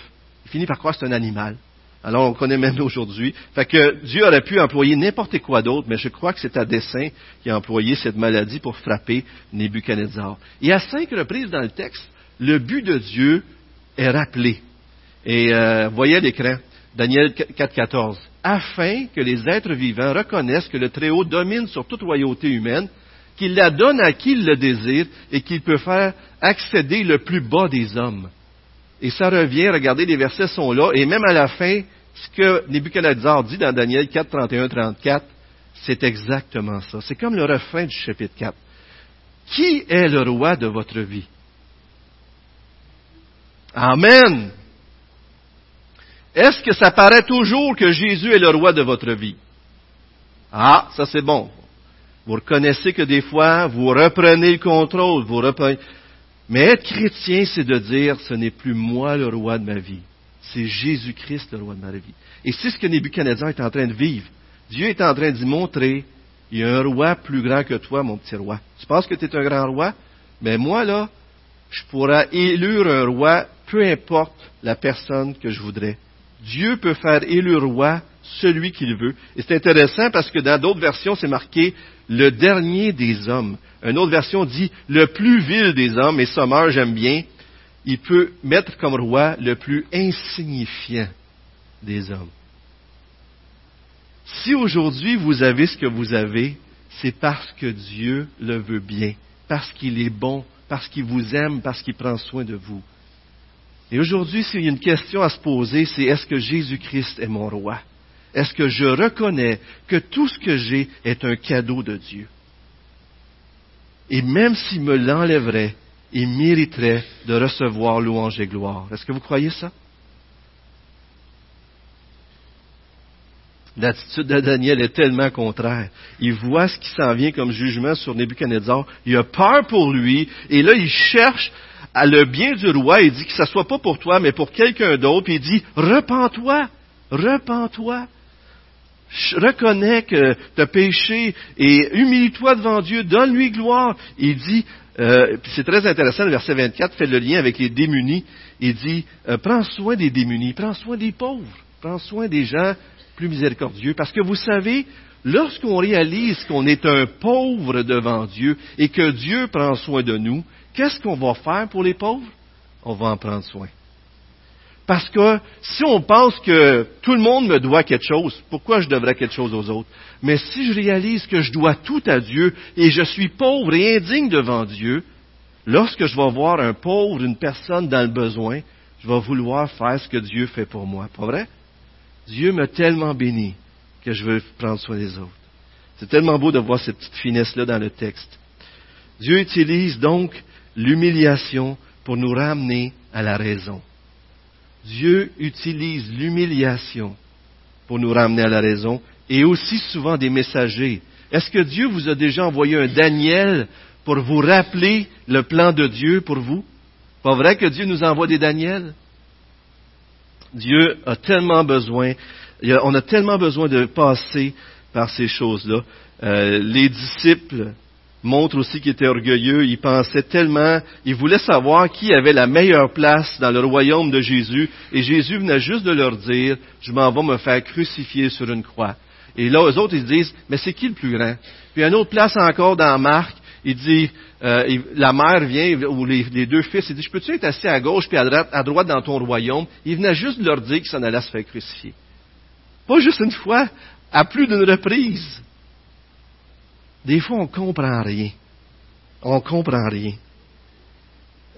[0.45, 1.55] Il finit par croire que c'est un animal.
[2.03, 3.33] Alors on connaît même aujourd'hui.
[3.53, 6.63] Fait que Dieu aurait pu employer n'importe quoi d'autre, mais je crois que c'est à
[6.63, 7.09] dessein
[7.41, 10.37] qu'il a employé cette maladie pour frapper Nebuchadnezzar.
[10.61, 13.43] Et à cinq reprises dans le texte, le but de Dieu
[13.97, 14.61] est rappelé.
[15.25, 16.55] Et euh, voyez l'écran,
[16.95, 22.49] Daniel 4.14, afin que les êtres vivants reconnaissent que le Très-Haut domine sur toute royauté
[22.49, 22.87] humaine,
[23.37, 27.41] qu'il la donne à qui il le désire et qu'il peut faire accéder le plus
[27.41, 28.29] bas des hommes.
[29.01, 31.81] Et ça revient, regardez, les versets sont là, et même à la fin,
[32.13, 35.25] ce que Nebuchadnezzar dit dans Daniel 4, 31, 34,
[35.85, 36.99] c'est exactement ça.
[37.01, 38.55] C'est comme le refrain du chapitre 4.
[39.51, 41.25] Qui est le roi de votre vie?
[43.73, 44.51] Amen.
[46.39, 49.35] Est-ce que ça paraît toujours que Jésus est le roi de votre vie?
[50.53, 51.49] Ah, ça c'est bon.
[52.25, 55.77] Vous reconnaissez que des fois, vous reprenez le contrôle, vous reprenez...
[56.47, 59.99] Mais être chrétien, c'est de dire, ce n'est plus moi le roi de ma vie,
[60.41, 62.13] c'est Jésus-Christ le roi de ma vie.
[62.45, 64.27] Et c'est ce que Nebuchadnezzar est en train de vivre.
[64.69, 66.05] Dieu est en train d'y montrer,
[66.53, 68.61] il y a un roi plus grand que toi, mon petit roi.
[68.79, 69.93] Tu penses que tu es un grand roi?
[70.41, 71.09] Mais moi, là,
[71.69, 75.97] je pourrais élire un roi, peu importe la personne que je voudrais.
[76.45, 78.01] Dieu peut faire élire roi
[78.39, 79.15] celui qu'il veut.
[79.35, 81.73] Et c'est intéressant parce que dans d'autres versions, c'est marqué
[82.07, 83.57] le dernier des hommes.
[83.83, 87.23] Une autre version dit le plus vil des hommes, et Sommer, j'aime bien,
[87.85, 91.07] il peut mettre comme roi le plus insignifiant
[91.81, 92.29] des hommes.
[94.25, 96.57] Si aujourd'hui vous avez ce que vous avez,
[97.01, 99.13] c'est parce que Dieu le veut bien,
[99.47, 102.81] parce qu'il est bon, parce qu'il vous aime, parce qu'il prend soin de vous.
[103.91, 107.27] Et aujourd'hui, s'il y a une question à se poser, c'est est-ce que Jésus-Christ est
[107.27, 107.79] mon roi?
[108.33, 112.27] Est-ce que je reconnais que tout ce que j'ai est un cadeau de Dieu?
[114.09, 115.75] Et même s'il me l'enlèverait,
[116.11, 118.87] il mériterait de recevoir louange et gloire.
[118.91, 119.71] Est-ce que vous croyez ça?
[123.77, 125.89] L'attitude de Daniel est tellement contraire.
[126.19, 128.85] Il voit ce qui s'en vient comme jugement sur Nebuchadnezzar.
[129.05, 130.27] Il a peur pour lui.
[130.49, 131.51] Et là, il cherche
[131.93, 133.01] à le bien du roi.
[133.01, 135.29] Il dit que ce soit pas pour toi, mais pour quelqu'un d'autre.
[135.29, 136.69] Il dit, repens-toi,
[137.11, 138.07] repens-toi
[139.37, 143.95] reconnais que tu as péché et humilie-toi devant Dieu, donne-lui gloire.
[144.17, 144.65] Il dit,
[144.99, 148.25] euh, c'est très intéressant, le verset 24 fait le lien avec les démunis.
[148.59, 151.47] Il dit, euh, prends soin des démunis, prends soin des pauvres,
[151.81, 152.75] prends soin des gens
[153.15, 153.93] plus miséricordieux.
[153.95, 154.85] Parce que vous savez,
[155.23, 160.43] lorsqu'on réalise qu'on est un pauvre devant Dieu et que Dieu prend soin de nous,
[160.79, 162.25] qu'est-ce qu'on va faire pour les pauvres?
[162.85, 163.67] On va en prendre soin.
[164.87, 168.87] Parce que si on pense que tout le monde me doit quelque chose, pourquoi je
[168.87, 169.89] devrais quelque chose aux autres?
[170.23, 173.97] Mais si je réalise que je dois tout à Dieu et je suis pauvre et
[173.97, 175.03] indigne devant Dieu,
[175.65, 178.61] lorsque je vais voir un pauvre, une personne dans le besoin,
[179.01, 181.09] je vais vouloir faire ce que Dieu fait pour moi.
[181.15, 181.47] Pas vrai?
[182.25, 183.53] Dieu m'a tellement béni
[184.05, 185.29] que je veux prendre soin des autres.
[185.97, 188.39] C'est tellement beau de voir cette petite finesse-là dans le texte.
[189.19, 190.31] Dieu utilise donc
[190.75, 193.81] l'humiliation pour nous ramener à la raison.
[194.85, 197.15] Dieu utilise l'humiliation
[197.87, 201.01] pour nous ramener à la raison et aussi souvent des messagers.
[201.31, 203.67] Est-ce que Dieu vous a déjà envoyé un Daniel
[204.05, 206.63] pour vous rappeler le plan de Dieu pour vous?
[207.21, 208.93] Pas vrai que Dieu nous envoie des Daniels?
[210.53, 212.13] Dieu a tellement besoin,
[212.63, 214.53] on a tellement besoin de passer
[214.93, 215.81] par ces choses-là.
[216.23, 217.73] Euh, les disciples
[218.23, 219.65] montre aussi qu'il était orgueilleux.
[219.65, 224.21] Il pensait tellement, il voulait savoir qui avait la meilleure place dans le royaume de
[224.21, 224.69] Jésus.
[224.91, 228.63] Et Jésus venait juste de leur dire, je m'en vais me faire crucifier sur une
[228.63, 228.95] croix.
[229.37, 231.35] Et là, eux autres, ils disent, mais c'est qui le plus grand?
[231.73, 234.09] Puis une autre place encore dans Marc, il dit,
[234.43, 237.79] euh, la mère vient, ou les, deux fils, il dit, je peux-tu être assis à
[237.79, 239.65] gauche puis à droite, à droite dans ton royaume?
[239.85, 241.93] Il venait juste de leur dire qu'il s'en allait se faire crucifier.
[242.87, 243.69] Pas juste une fois,
[244.11, 245.41] à plus d'une reprise.
[247.05, 248.31] Des fois, on ne comprend rien.
[249.21, 250.13] On ne comprend rien.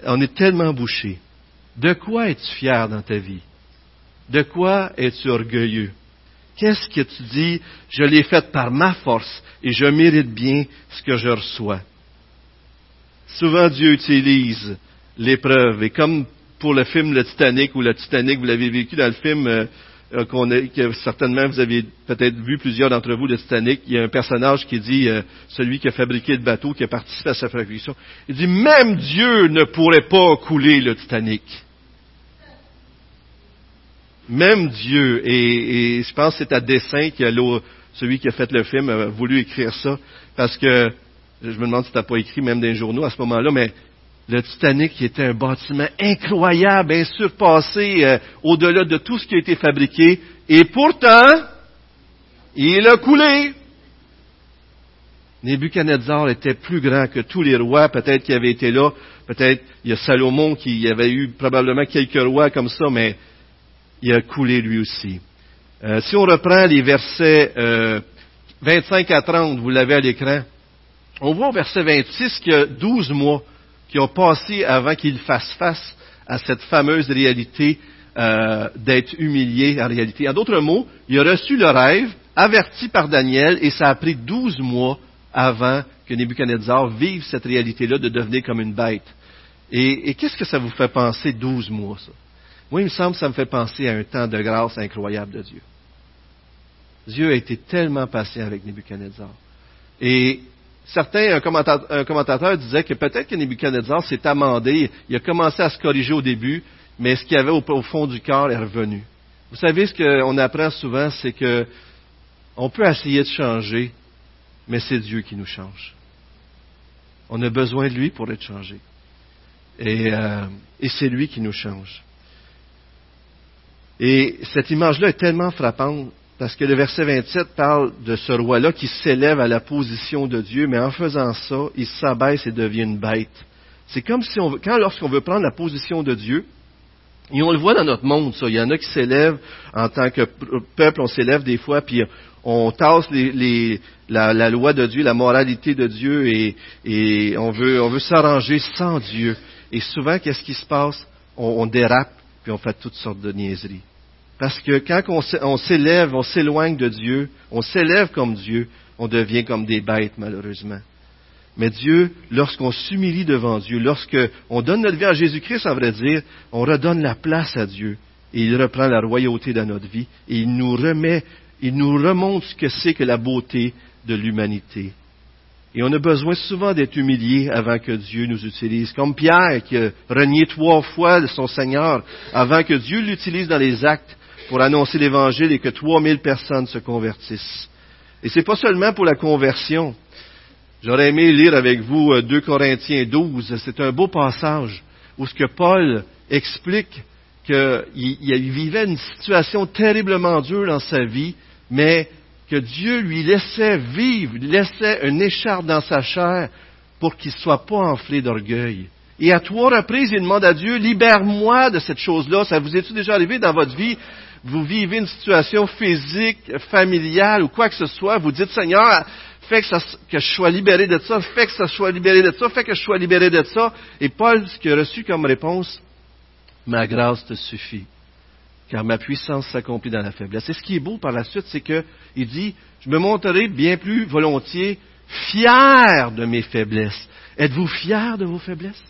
[0.04, 1.18] On est tellement bouché.
[1.76, 3.40] De quoi es-tu fier dans ta vie?
[4.28, 5.92] De quoi es-tu orgueilleux?
[6.56, 7.60] Qu'est-ce que tu dis?
[7.88, 11.80] Je l'ai fait par ma force et je mérite bien ce que je reçois.
[13.26, 14.76] Souvent, Dieu utilise
[15.16, 15.82] l'épreuve.
[15.82, 16.26] Et comme
[16.58, 19.68] pour le film Le Titanic, ou le Titanic, vous l'avez vécu dans le film,
[20.14, 24.02] euh, que certainement vous avez peut-être vu plusieurs d'entre vous de Titanic, il y a
[24.02, 27.34] un personnage qui dit, euh, celui qui a fabriqué le bateau, qui a participé à
[27.34, 27.94] sa fabrication,
[28.28, 31.42] il dit, même Dieu ne pourrait pas couler le Titanic.
[34.28, 37.24] Même Dieu, et, et je pense que c'est à dessein que
[37.94, 39.98] celui qui a fait le film a voulu écrire ça,
[40.36, 40.90] parce que,
[41.42, 43.72] je me demande si tu n'as pas écrit même les journaux à ce moment-là, mais
[44.28, 49.38] le Titanic qui était un bâtiment incroyable, insurpassé euh, au-delà de tout ce qui a
[49.38, 50.20] été fabriqué.
[50.48, 51.42] Et pourtant,
[52.54, 53.52] il a coulé.
[55.42, 58.90] Nebuchadnezzar était plus grand que tous les rois, peut-être qui avaient été là,
[59.26, 63.16] peut-être il y a Salomon qui avait eu probablement quelques rois comme ça, mais
[64.02, 65.20] il a coulé lui aussi.
[65.82, 67.52] Euh, si on reprend les versets
[68.60, 70.42] 25 euh, à 30, vous l'avez à l'écran,
[71.20, 73.42] on voit au verset 26 qu'il y a 12 mois
[73.92, 75.94] qui ont passé avant qu'il fasse face
[76.26, 77.78] à cette fameuse réalité
[78.16, 80.26] euh, d'être humilié en réalité.
[80.26, 84.14] En d'autres mots, il a reçu le rêve, averti par Daniel, et ça a pris
[84.14, 84.98] 12 mois
[85.30, 89.06] avant que Nebuchadnezzar vive cette réalité-là de devenir comme une bête.
[89.70, 92.12] Et, et qu'est-ce que ça vous fait penser 12 mois, ça?
[92.70, 95.32] Moi, il me semble que ça me fait penser à un temps de grâce incroyable
[95.32, 95.60] de Dieu.
[97.06, 99.28] Dieu a été tellement patient avec Nebuchadnezzar.
[100.00, 100.40] Et
[100.86, 105.78] certains, un commentateur, disait que peut-être que Nebuchadnezzar s'est amendé, il a commencé à se
[105.78, 106.62] corriger au début,
[106.98, 109.02] mais ce qu'il y avait au, fond du cœur est revenu.
[109.50, 111.66] Vous savez, ce qu'on apprend souvent, c'est que
[112.56, 113.92] on peut essayer de changer,
[114.68, 115.94] mais c'est Dieu qui nous change.
[117.30, 118.76] On a besoin de lui pour être changé.
[119.78, 120.44] Et, euh,
[120.80, 122.02] et c'est lui qui nous change.
[123.98, 126.12] Et cette image-là est tellement frappante
[126.42, 130.40] parce que le verset 27 parle de ce roi-là qui s'élève à la position de
[130.40, 133.28] Dieu, mais en faisant ça, il s'abaisse et devient une bête.
[133.86, 136.44] C'est comme si on veut, quand lorsqu'on veut prendre la position de Dieu,
[137.32, 138.48] et on le voit dans notre monde, ça.
[138.48, 139.38] Il y en a qui s'élèvent
[139.72, 140.26] en tant que
[140.74, 142.02] peuple, on s'élève des fois, puis
[142.42, 143.06] on tasse
[144.08, 148.98] la, loi de Dieu, la moralité de Dieu, et, on veut, on veut s'arranger sans
[148.98, 149.36] Dieu.
[149.70, 151.06] Et souvent, qu'est-ce qui se passe?
[151.36, 152.10] On, dérape,
[152.42, 153.82] puis on fait toutes sortes de niaiseries.
[154.42, 158.66] Parce que quand on s'élève, on s'éloigne de Dieu, on s'élève comme Dieu,
[158.98, 160.80] on devient comme des bêtes, malheureusement.
[161.56, 166.22] Mais Dieu, lorsqu'on s'humilie devant Dieu, lorsqu'on donne notre vie à Jésus-Christ, à vrai dire,
[166.50, 167.98] on redonne la place à Dieu
[168.34, 171.22] et il reprend la royauté dans notre vie et il nous remet,
[171.60, 173.72] il nous remonte ce que c'est que la beauté
[174.08, 174.92] de l'humanité.
[175.72, 178.92] Et on a besoin souvent d'être humilié avant que Dieu nous utilise.
[178.92, 182.02] Comme Pierre qui a renié trois fois son Seigneur
[182.34, 184.16] avant que Dieu l'utilise dans les actes
[184.52, 187.70] pour annoncer l'Évangile et que trois mille personnes se convertissent.
[188.22, 189.94] Et c'est pas seulement pour la conversion.
[190.82, 193.62] J'aurais aimé lire avec vous 2 euh, Corinthiens 12.
[193.64, 194.82] C'est un beau passage
[195.16, 197.02] où ce que Paul explique
[197.46, 201.34] qu'il vivait une situation terriblement dure dans sa vie,
[201.70, 202.10] mais
[202.50, 206.50] que Dieu lui laissait vivre, laissait une écharpe dans sa chair
[207.00, 208.90] pour qu'il ne soit pas enflé d'orgueil.
[209.18, 212.44] Et à trois reprises, il demande à Dieu, libère-moi de cette chose-là.
[212.44, 213.96] Ça vous est-il déjà arrivé dans votre vie?
[214.44, 218.18] Vous vivez une situation physique, familiale ou quoi que ce soit.
[218.18, 219.06] Vous dites, Seigneur,
[219.48, 222.64] fais que, je sois libéré de ça, fais que ça soit libéré de ça, fais
[222.64, 223.72] que je sois libéré de ça.
[224.00, 225.80] Et Paul, ce qu'il a reçu comme réponse,
[226.66, 227.84] ma grâce te suffit,
[228.68, 230.48] car ma puissance s'accomplit dans la faiblesse.
[230.48, 231.84] Et ce qui est beau par la suite, c'est qu'il
[232.26, 237.08] dit, je me montrerai bien plus volontiers fier de mes faiblesses.
[237.38, 238.82] Êtes-vous fier de vos faiblesses?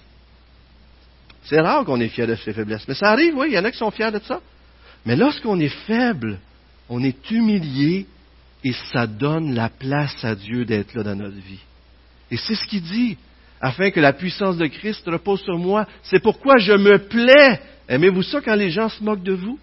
[1.44, 3.64] C'est rare qu'on est fier de ses faiblesses, mais ça arrive, oui, il y en
[3.64, 4.40] a qui sont fiers de ça.
[5.04, 6.38] Mais lorsqu'on est faible,
[6.88, 8.06] on est humilié
[8.64, 11.60] et ça donne la place à Dieu d'être là dans notre vie.
[12.30, 13.16] Et c'est ce qu'il dit,
[13.62, 15.86] afin que la puissance de Christ repose sur moi.
[16.02, 17.60] C'est pourquoi je me plais.
[17.88, 19.58] Aimez-vous ça quand les gens se moquent de vous?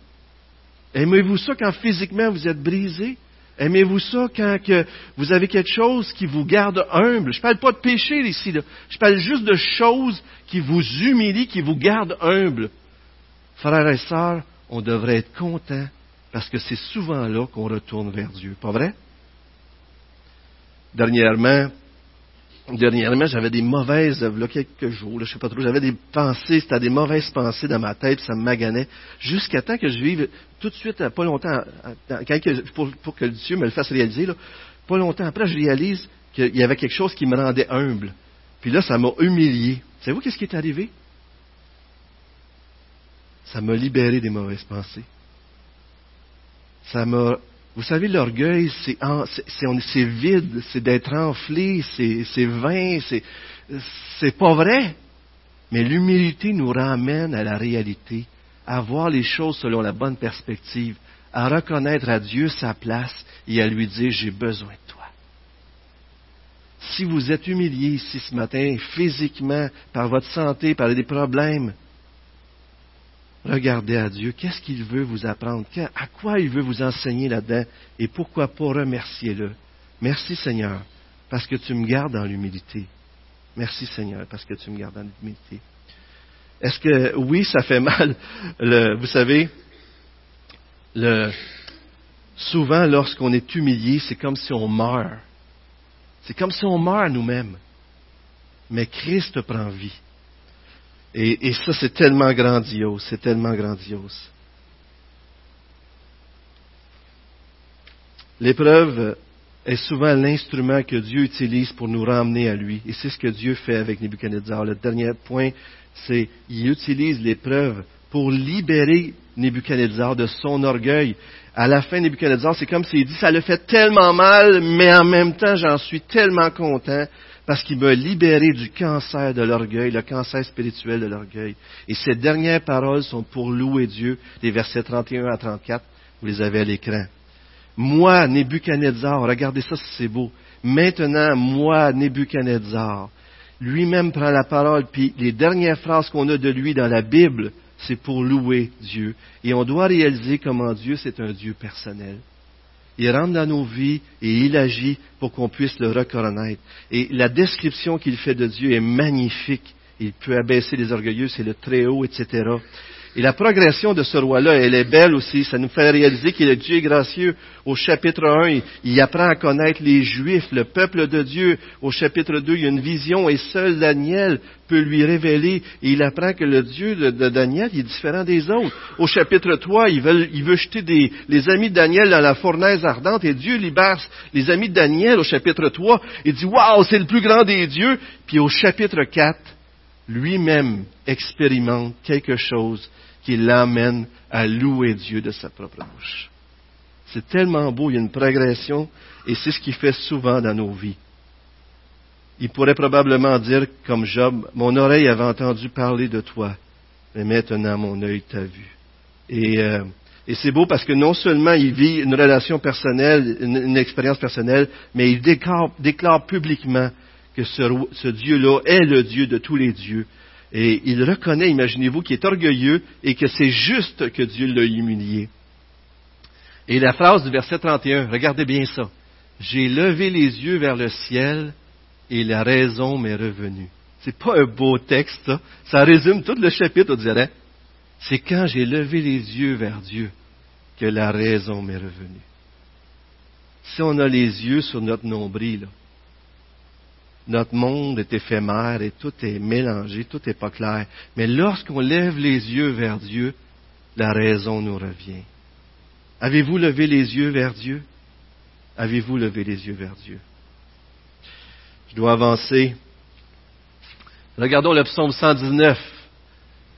[0.93, 3.17] Aimez-vous ça quand physiquement vous êtes brisé?
[3.57, 4.85] Aimez-vous ça quand que
[5.17, 7.33] vous avez quelque chose qui vous garde humble?
[7.33, 8.53] Je ne parle pas de péché ici,
[8.89, 12.69] je parle juste de choses qui vous humilient, qui vous gardent humble.
[13.57, 15.87] Frères et sœurs, on devrait être content
[16.31, 18.55] parce que c'est souvent là qu'on retourne vers Dieu.
[18.59, 18.93] Pas vrai?
[20.93, 21.69] Dernièrement,
[22.77, 26.59] dernièrement, j'avais des mauvaises, a quelques jours, je je sais pas trop, j'avais des pensées,
[26.59, 28.87] c'était des mauvaises pensées dans ma tête, ça me maganait,
[29.19, 30.29] jusqu'à temps que je vive
[30.59, 31.61] tout de suite, pas longtemps,
[32.73, 34.27] pour, que Dieu me le fasse réaliser,
[34.87, 38.13] pas longtemps après, je réalise qu'il y avait quelque chose qui me rendait humble.
[38.61, 39.81] Puis là, ça m'a humilié.
[40.01, 40.89] Savez-vous qu'est-ce qui est arrivé?
[43.51, 45.03] Ça m'a libéré des mauvaises pensées.
[46.85, 47.37] Ça m'a
[47.75, 52.99] vous savez, l'orgueil, c'est vide, c'est d'être enflé, c'est vain,
[54.19, 54.95] c'est pas vrai.
[55.71, 58.25] Mais l'humilité nous ramène à la réalité,
[58.65, 60.97] à voir les choses selon la bonne perspective,
[61.31, 65.05] à reconnaître à Dieu sa place et à lui dire j'ai besoin de toi.
[66.81, 71.73] Si vous êtes humilié ici ce matin, physiquement, par votre santé, par des problèmes,
[73.45, 74.33] Regardez à Dieu.
[74.33, 75.65] Qu'est-ce qu'il veut vous apprendre?
[75.95, 77.63] À quoi il veut vous enseigner là-dedans?
[77.97, 79.51] Et pourquoi pas remercier-le?
[80.01, 80.81] Merci Seigneur,
[81.29, 82.85] parce que tu me gardes dans l'humilité.
[83.55, 85.59] Merci Seigneur, parce que tu me gardes dans l'humilité.
[86.61, 88.15] Est-ce que, oui, ça fait mal,
[88.97, 89.49] vous savez,
[90.95, 91.31] le,
[92.35, 95.19] souvent lorsqu'on est humilié, c'est comme si on meurt.
[96.23, 97.57] C'est comme si on meurt nous-mêmes.
[98.69, 99.93] Mais Christ prend vie.
[101.13, 104.29] Et, et ça, c'est tellement grandiose, c'est tellement grandiose.
[108.39, 109.17] L'épreuve
[109.65, 112.81] est souvent l'instrument que Dieu utilise pour nous ramener à lui.
[112.87, 114.63] Et c'est ce que Dieu fait avec Nebuchadnezzar.
[114.65, 115.49] Le dernier point,
[116.07, 121.15] c'est qu'il utilise l'épreuve pour libérer Nebuchadnezzar de son orgueil.
[121.55, 125.03] À la fin, Nebuchadnezzar, c'est comme s'il dit, ça le fait tellement mal, mais en
[125.03, 127.05] même temps, j'en suis tellement content
[127.49, 131.55] parce qu'il m'a libéré du cancer de l'orgueil, le cancer spirituel de l'orgueil.
[131.87, 135.83] Et ces dernières paroles sont pour louer Dieu, les versets 31 à 34,
[136.21, 137.05] vous les avez à l'écran.
[137.75, 140.31] Moi, Nebuchadnezzar, regardez ça, c'est beau.
[140.63, 143.09] Maintenant, moi, Nebuchadnezzar,
[143.59, 147.51] lui-même prend la parole, puis les dernières phrases qu'on a de lui dans la Bible,
[147.79, 149.15] c'est pour louer Dieu.
[149.43, 152.17] Et on doit réaliser comment Dieu, c'est un Dieu personnel.
[152.99, 156.61] Il rentre dans nos vies et il agit pour qu'on puisse le reconnaître.
[156.91, 159.73] Et la description qu'il fait de Dieu est magnifique.
[160.01, 162.43] Il peut abaisser les orgueilleux, c'est le très haut, etc.
[163.15, 165.43] Et la progression de ce roi-là, elle est belle aussi.
[165.43, 167.35] Ça nous fait réaliser qu'il est Dieu gracieux.
[167.65, 171.57] Au chapitre 1, il apprend à connaître les Juifs, le peuple de Dieu.
[171.81, 175.63] Au chapitre 2, il y a une vision et seul Daniel peut lui révéler.
[175.81, 178.75] Et il apprend que le Dieu de, Daniel est différent des autres.
[178.99, 183.33] Au chapitre 3, il veut, jeter les amis de Daniel dans la fournaise ardente et
[183.33, 183.97] Dieu libère
[184.35, 185.99] les amis de Daniel au chapitre 3.
[186.25, 187.97] Il dit, waouh, c'est le plus grand des dieux.
[188.27, 189.39] Puis au chapitre 4,
[190.09, 192.89] lui-même expérimente quelque chose
[193.23, 196.29] qui l'amène à louer Dieu de sa propre bouche.
[197.13, 198.89] C'est tellement beau, il y a une progression,
[199.27, 200.97] et c'est ce qu'il fait souvent dans nos vies.
[202.39, 206.55] Il pourrait probablement dire, comme Job, mon oreille avait entendu parler de toi,
[207.13, 208.75] mais maintenant mon œil t'a vu.
[209.27, 209.83] Et, euh,
[210.27, 214.69] et c'est beau parce que non seulement il vit une relation personnelle, une, expérience personnelle,
[214.95, 216.89] mais il déclare publiquement
[217.35, 220.05] que ce, Dieu-là est le Dieu de tous les dieux.
[220.51, 225.29] Et il reconnaît, imaginez-vous, qu'il est orgueilleux et que c'est juste que Dieu l'a humilié.
[226.67, 228.89] Et la phrase du verset 31, regardez bien ça.
[229.39, 231.53] J'ai levé les yeux vers le ciel
[232.09, 233.69] et la raison m'est revenue.
[234.01, 235.39] C'est pas un beau texte, ça.
[235.65, 237.29] Ça résume tout le chapitre, on dirait.
[237.99, 240.09] C'est quand j'ai levé les yeux vers Dieu
[240.79, 242.21] que la raison m'est revenue.
[243.63, 245.67] Si on a les yeux sur notre nombril,
[247.29, 250.87] notre monde est éphémère et tout est mélangé, tout n'est pas clair.
[251.15, 253.33] Mais lorsqu'on lève les yeux vers Dieu,
[253.95, 255.23] la raison nous revient.
[256.19, 257.83] Avez-vous levé les yeux vers Dieu?
[258.77, 260.19] Avez-vous levé les yeux vers Dieu?
[261.89, 262.75] Je dois avancer.
[264.37, 265.77] Regardons le psaume 119,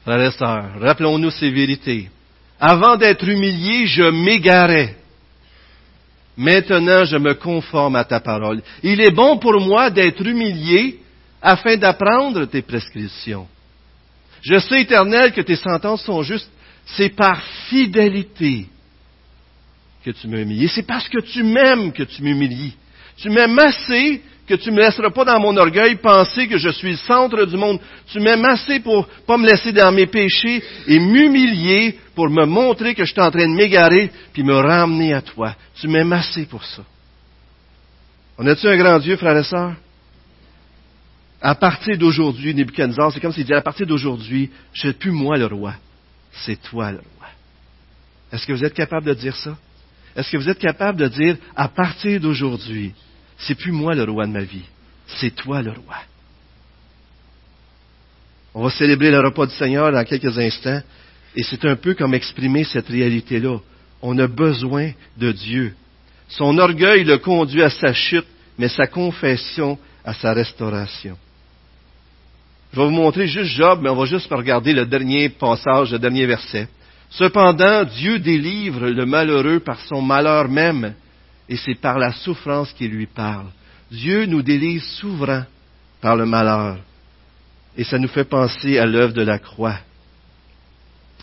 [0.04, 0.80] frères et sœurs.
[0.80, 2.10] Rappelons-nous ces vérités.
[2.60, 4.98] Avant d'être humilié, je m'égarais.
[6.42, 8.64] Maintenant, je me conforme à ta parole.
[8.82, 11.00] Il est bon pour moi d'être humilié
[11.40, 13.48] afin d'apprendre tes prescriptions.
[14.42, 16.50] Je sais, Éternel, que tes sentences sont justes.
[16.84, 18.66] C'est par fidélité
[20.04, 20.70] que tu m'humilies.
[20.70, 22.74] C'est parce que tu m'aimes que tu m'humilies.
[23.18, 26.70] Tu m'aimes assez que tu ne me laisseras pas dans mon orgueil penser que je
[26.70, 27.80] suis le centre du monde.
[28.08, 32.94] Tu m'aimes assez pour pas me laisser dans mes péchés et m'humilier pour me montrer
[32.94, 35.56] que je suis en train de m'égarer puis me ramener à toi.
[35.76, 36.84] Tu m'aimes assez pour ça.
[38.38, 39.76] On a-tu un grand Dieu, frères et sœurs?
[41.42, 45.12] À partir d'aujourd'hui, Nebuchadnezzar, c'est comme s'il disait, à partir d'aujourd'hui, je ne suis plus
[45.12, 45.76] moi le roi,
[46.34, 47.28] c'est toi le roi.
[48.34, 49.58] Est-ce que vous êtes capable de dire ça?
[50.16, 52.94] Est-ce que vous êtes capable de dire, à partir d'aujourd'hui,
[53.42, 54.66] c'est plus moi le roi de ma vie,
[55.08, 55.98] c'est toi le roi.
[58.54, 60.82] On va célébrer le repas du Seigneur dans quelques instants,
[61.36, 63.58] et c'est un peu comme exprimer cette réalité-là.
[64.02, 65.74] On a besoin de Dieu.
[66.28, 68.28] Son orgueil le conduit à sa chute,
[68.58, 71.18] mais sa confession à sa restauration.
[72.74, 76.00] Je vais vous montrer juste Job, mais on va juste regarder le dernier passage, le
[76.00, 76.68] dernier verset.
[77.10, 80.94] Cependant, Dieu délivre le malheureux par son malheur même,
[81.52, 83.48] et c'est par la souffrance qu'il lui parle.
[83.92, 85.46] Dieu nous délivre souverain
[86.00, 86.78] par le malheur.
[87.78, 89.78] Et ça nous fait penser à l'œuvre de la croix.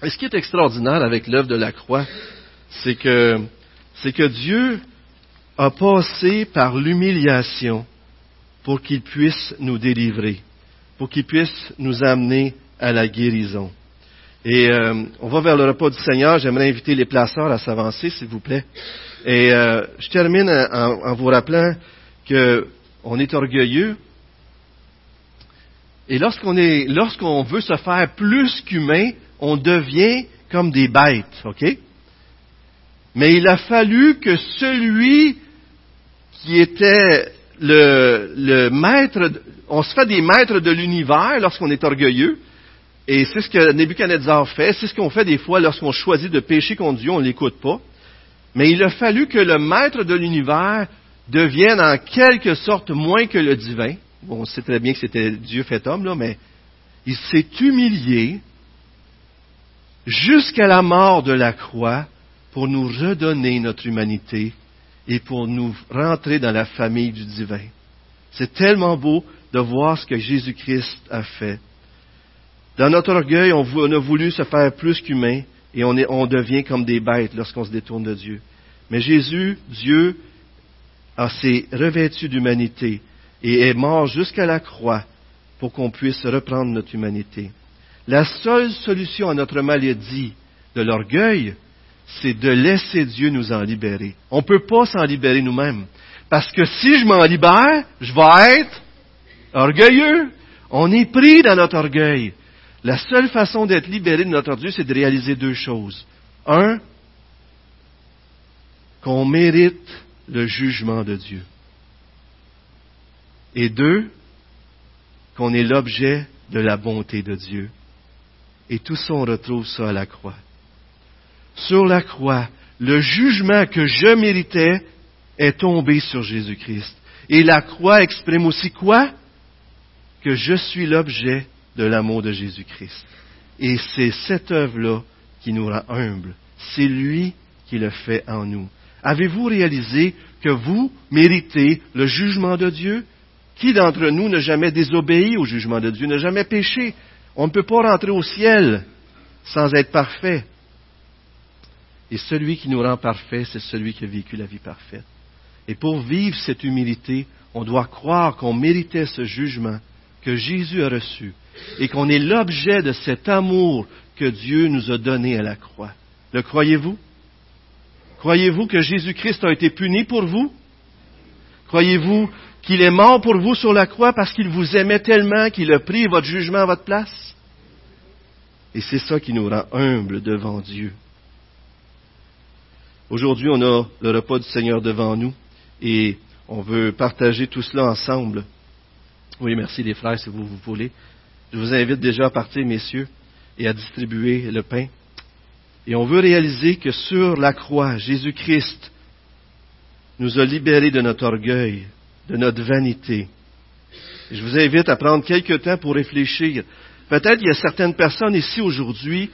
[0.03, 2.05] Et ce qui est extraordinaire avec l'œuvre de la croix,
[2.69, 3.41] c'est que,
[4.03, 4.81] c'est que Dieu
[5.57, 7.87] a passé par l'humiliation
[8.65, 10.43] pour qu'il puisse nous délivrer,
[10.99, 13.71] pour qu'il puisse nous amener à la guérison.
[14.45, 16.39] Et euh, on va vers le repas du Seigneur.
[16.39, 18.65] J'aimerais inviter les placeurs à s'avancer, s'il vous plaît.
[19.25, 21.75] Et euh, je termine en, vous rappelant
[22.29, 23.97] qu'on est orgueilleux.
[26.09, 29.11] Et lorsqu'on est, lorsqu'on veut se faire plus qu'humain,
[29.41, 31.77] on devient comme des bêtes, ok?
[33.15, 35.37] Mais il a fallu que celui
[36.33, 39.33] qui était le, le maître,
[39.69, 42.39] on se fait des maîtres de l'univers lorsqu'on est orgueilleux,
[43.11, 46.41] et c'est ce que Nebuchadnezzar fait, c'est ce qu'on fait des fois lorsqu'on choisit de
[46.41, 47.81] pécher contre Dieu, on ne l'écoute pas.
[48.55, 50.87] Mais il a fallu que le maître de l'univers
[51.27, 53.95] devienne en quelque sorte moins que le divin.
[54.23, 56.37] Bon, on sait très bien que c'était Dieu fait homme, là, mais
[57.07, 58.41] il s'est humilié
[60.07, 62.07] jusqu'à la mort de la croix
[62.53, 64.53] pour nous redonner notre humanité
[65.07, 67.65] et pour nous rentrer dans la famille du divin.
[68.33, 71.59] C'est tellement beau de voir ce que Jésus-Christ a fait.
[72.79, 75.43] Dans notre orgueil, on a voulu se faire plus qu'humain
[75.75, 78.41] et on, on, devient comme des bêtes lorsqu'on se détourne de Dieu.
[78.89, 80.17] Mais Jésus, Dieu,
[81.41, 83.01] s'est revêtu d'humanité
[83.43, 85.03] et est mort jusqu'à la croix
[85.59, 87.51] pour qu'on puisse reprendre notre humanité.
[88.07, 90.33] La seule solution à notre maladie
[90.77, 91.55] de l'orgueil,
[92.23, 94.15] c'est de laisser Dieu nous en libérer.
[94.31, 95.87] On ne peut pas s'en libérer nous-mêmes.
[96.31, 98.83] Parce que si je m'en libère, je vais être
[99.53, 100.31] orgueilleux.
[100.71, 102.33] On est pris dans notre orgueil.
[102.85, 106.07] La seule façon d'être libéré de notre orgueil, c'est de réaliser deux choses.
[106.47, 106.79] Un,
[109.03, 111.43] qu'on mérite le jugement de Dieu.
[113.55, 114.11] Et deux,
[115.37, 117.71] qu'on est l'objet de la bonté de Dieu.
[118.71, 120.37] Et tout ça, on retrouve ça à la croix.
[121.55, 122.49] Sur la croix,
[122.79, 124.87] le jugement que je méritais
[125.39, 126.97] est tombé sur Jésus-Christ.
[127.29, 129.11] Et la croix exprime aussi quoi?
[130.23, 131.47] Que je suis l'objet
[131.79, 133.07] de l'amour de Jésus-Christ.
[133.61, 135.01] Et c'est cette œuvre-là
[135.41, 136.35] qui nous rend humbles.
[136.75, 137.33] C'est lui
[137.67, 138.69] qui le fait en nous.
[139.03, 143.07] Avez-vous réalisé que vous méritez le jugement de Dieu?
[143.57, 146.95] Qui d'entre nous n'a jamais désobéi au jugement de Dieu, n'a jamais péché?
[147.37, 148.85] On ne peut pas rentrer au ciel
[149.45, 150.45] sans être parfait.
[152.11, 155.05] Et celui qui nous rend parfait, c'est celui qui a vécu la vie parfaite.
[155.69, 159.79] Et pour vivre cette humilité, on doit croire qu'on méritait ce jugement
[160.23, 161.35] que Jésus a reçu
[161.79, 163.87] et qu'on est l'objet de cet amour
[164.17, 165.93] que Dieu nous a donné à la croix.
[166.33, 166.99] Le croyez-vous?
[168.19, 170.53] Croyez-vous que Jésus-Christ a été puni pour vous?
[171.69, 172.29] Croyez-vous
[172.63, 175.79] qu'il est mort pour vous sur la croix parce qu'il vous aimait tellement qu'il a
[175.79, 177.35] pris votre jugement à votre place?
[178.75, 180.93] Et c'est ça qui nous rend humbles devant Dieu.
[183.11, 185.33] Aujourd'hui, on a le repas du Seigneur devant nous
[185.81, 188.45] et on veut partager tout cela ensemble.
[189.41, 190.91] Oui, merci les frères, si vous, vous voulez.
[191.53, 193.09] Je vous invite déjà à partir, messieurs,
[193.59, 194.87] et à distribuer le pain.
[195.87, 198.93] Et on veut réaliser que sur la croix, Jésus-Christ
[200.19, 201.87] nous a libérés de notre orgueil,
[202.29, 203.29] de notre vanité.
[204.31, 206.65] je vous invite à prendre quelques temps pour réfléchir.
[207.09, 209.31] Peut-être il y a certaines personnes ici aujourd'hui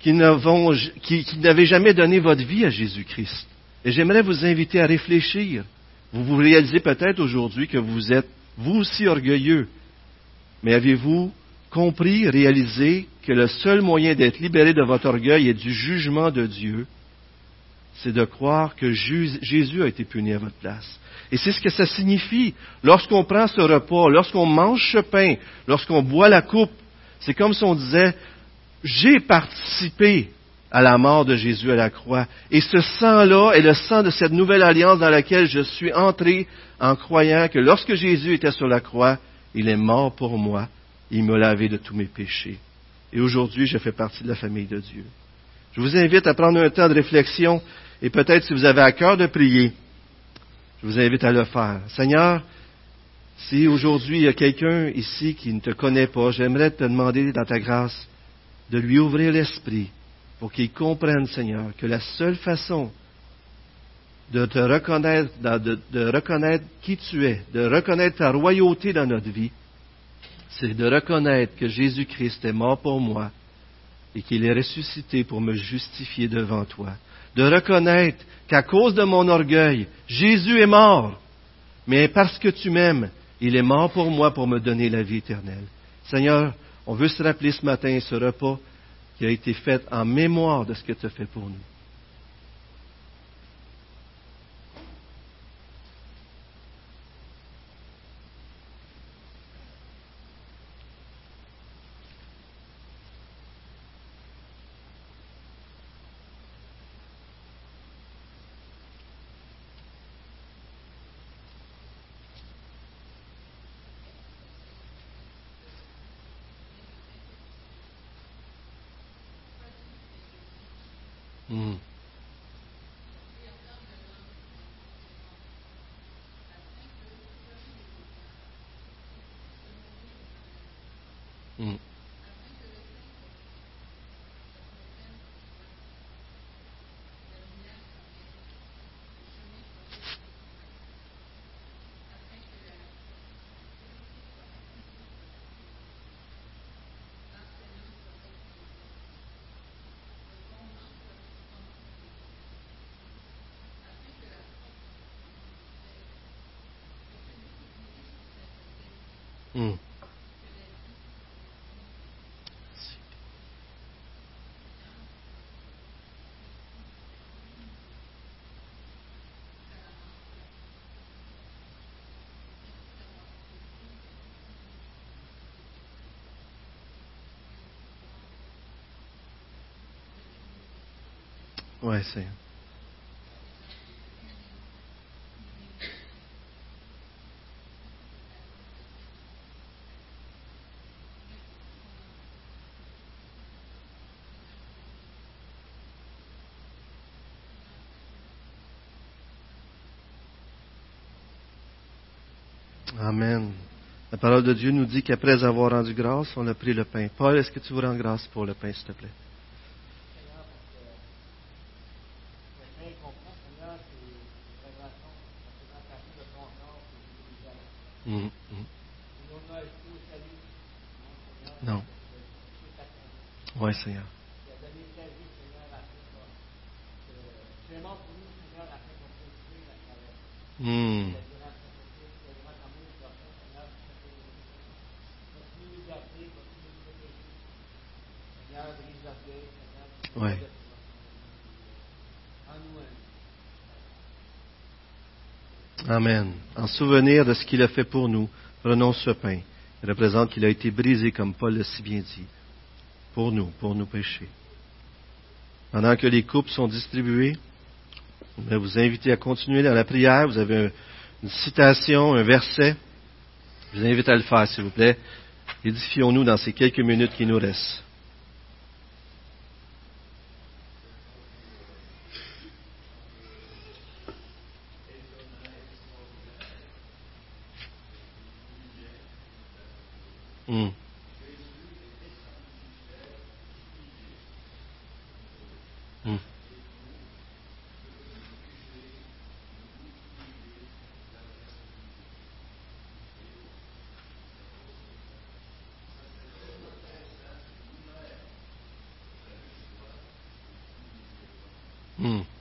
[0.00, 3.46] qui n'avaient jamais donné votre vie à Jésus-Christ.
[3.84, 5.64] Et j'aimerais vous inviter à réfléchir.
[6.12, 9.68] Vous vous réalisez peut-être aujourd'hui que vous êtes vous aussi orgueilleux.
[10.62, 11.32] Mais avez-vous
[11.70, 16.46] compris, réalisé que le seul moyen d'être libéré de votre orgueil et du jugement de
[16.46, 16.86] Dieu,
[17.96, 20.98] c'est de croire que Jésus a été puni à votre place?
[21.30, 22.54] Et c'est ce que ça signifie.
[22.82, 25.34] Lorsqu'on prend ce repas, lorsqu'on mange ce pain,
[25.66, 26.70] lorsqu'on boit la coupe,
[27.20, 28.14] c'est comme si on disait,
[28.82, 30.30] j'ai participé
[30.70, 32.26] à la mort de Jésus à la croix.
[32.50, 36.46] Et ce sang-là est le sang de cette nouvelle alliance dans laquelle je suis entré
[36.80, 39.18] en croyant que lorsque Jésus était sur la croix,
[39.54, 40.68] il est mort pour moi
[41.10, 42.58] il m'a lavé de tous mes péchés.
[43.12, 45.04] Et aujourd'hui, je fais partie de la famille de Dieu.
[45.72, 47.62] Je vous invite à prendre un temps de réflexion
[48.02, 49.72] et peut-être si vous avez à cœur de prier,
[50.82, 51.80] je vous invite à le faire.
[51.88, 52.42] Seigneur,
[53.38, 57.32] si aujourd'hui il y a quelqu'un ici qui ne te connaît pas, j'aimerais te demander
[57.32, 58.06] dans ta grâce
[58.70, 59.88] de lui ouvrir l'esprit
[60.38, 62.90] pour qu'il comprenne, Seigneur, que la seule façon
[64.32, 69.50] de te reconnaître, de, reconnaître qui tu es, de reconnaître ta royauté dans notre vie,
[70.50, 73.30] c'est de reconnaître que Jésus-Christ est mort pour moi
[74.14, 76.92] et qu'il est ressuscité pour me justifier devant toi.
[77.36, 81.20] De reconnaître qu'à cause de mon orgueil, Jésus est mort,
[81.86, 83.10] mais parce que tu m'aimes,
[83.40, 85.64] il est mort pour moi pour me donner la vie éternelle.
[86.04, 86.54] Seigneur,
[86.86, 88.58] on veut se rappeler ce matin ce repas
[89.16, 91.54] qui a été fait en mémoire de ce que tu as fait pour nous.
[159.58, 159.74] Hmm.
[181.82, 182.47] Ouais, c'est.
[203.08, 203.52] Amen.
[204.12, 207.08] La parole de Dieu nous dit qu'après avoir rendu grâce, on a pris le pain.
[207.16, 209.08] Paul, est-ce que tu veux rendre grâce pour le pain, s'il te plaît?
[218.04, 218.30] Mhm, mhm.
[221.62, 221.82] Non.
[223.58, 224.04] Oui, Seigneur.
[245.98, 246.30] Amen.
[246.54, 248.28] En souvenir de ce qu'il a fait pour nous,
[248.62, 249.40] prenons ce pain.
[249.82, 252.24] Il représente qu'il a été brisé, comme Paul l'a si bien dit,
[253.14, 254.28] pour nous, pour nos péchés.
[255.72, 257.36] Pendant que les coupes sont distribuées,
[258.38, 260.28] je vais vous inviter à continuer dans la prière.
[260.28, 260.70] Vous avez un-
[261.24, 262.76] une citation, un verset.
[263.74, 264.96] Je vous invite à le faire, s'il vous plaît.
[265.64, 267.82] Édifions-nous dans ces quelques minutes qui nous restent.
[280.48, 280.68] Hmm.
[286.04, 286.16] Hmm.
[301.98, 302.37] Hmm.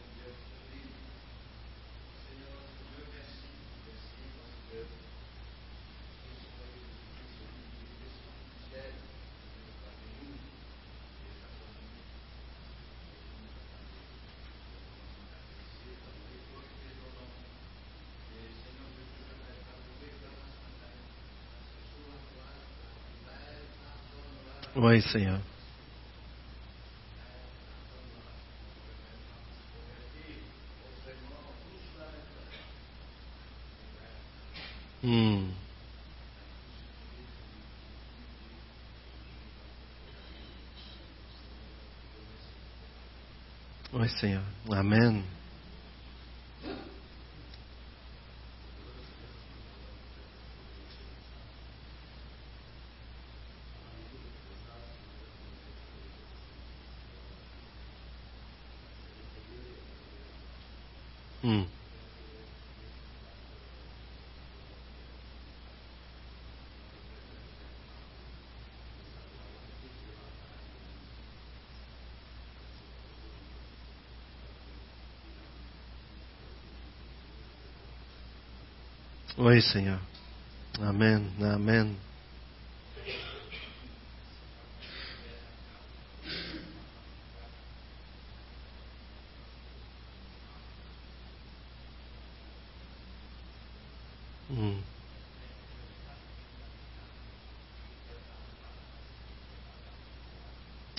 [24.79, 25.39] Oui, Seigneur.
[35.01, 35.47] Hmm.
[43.93, 44.43] Oui, Seigneur.
[44.71, 45.23] Amen.
[79.37, 79.99] Oui, Seigneur.
[80.81, 81.29] Amen.
[81.43, 81.93] Amen.
[94.49, 94.77] Hmm.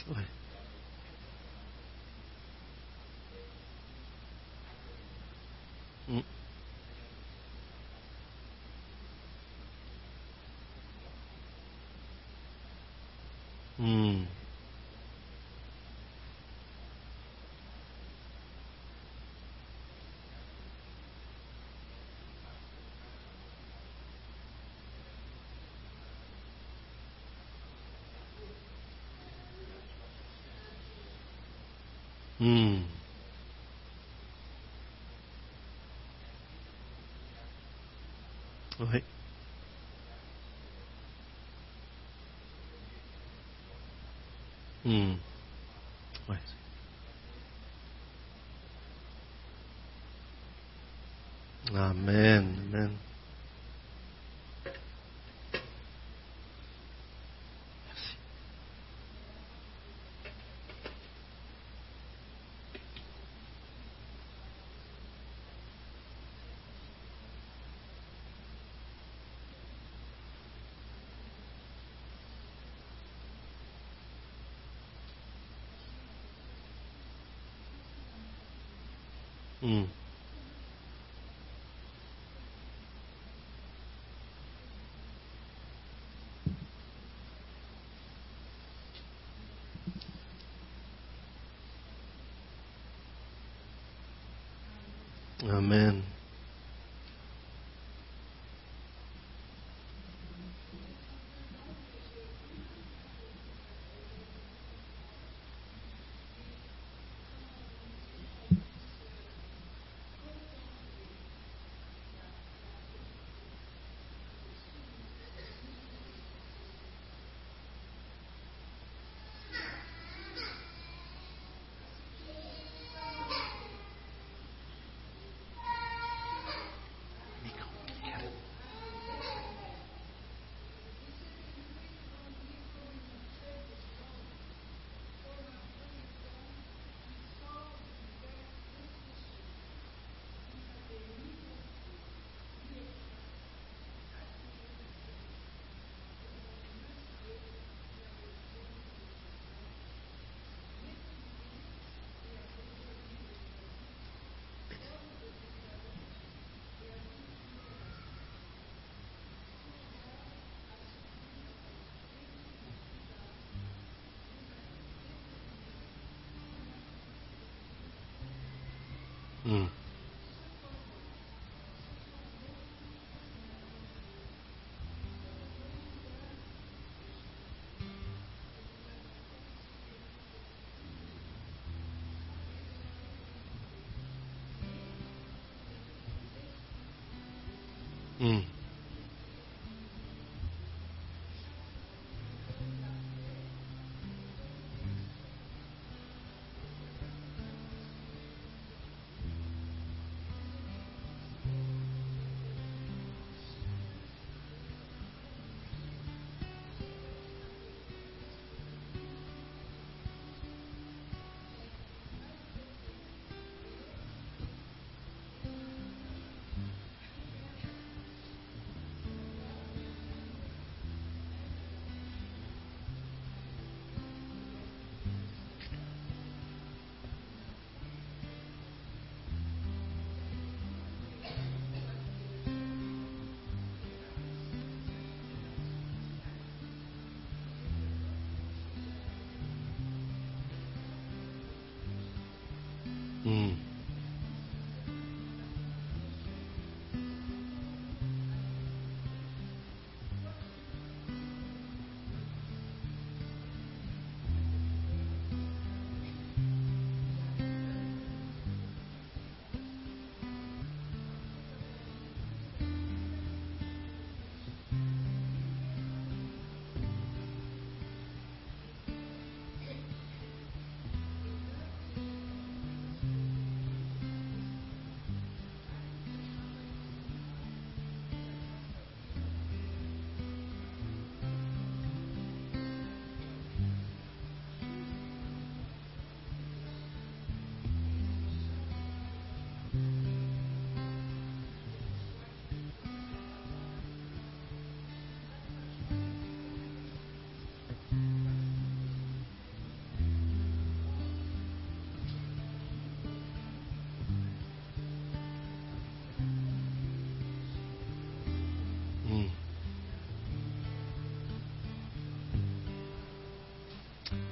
[0.09, 0.23] Ouais.
[6.09, 6.38] Hmm.
[13.79, 14.27] Mm.
[32.41, 32.83] Mm.
[44.89, 45.28] Mm.
[79.63, 79.85] Hmm.
[95.45, 96.18] Amen.
[169.49, 169.67] 嗯。
[188.21, 188.58] 嗯。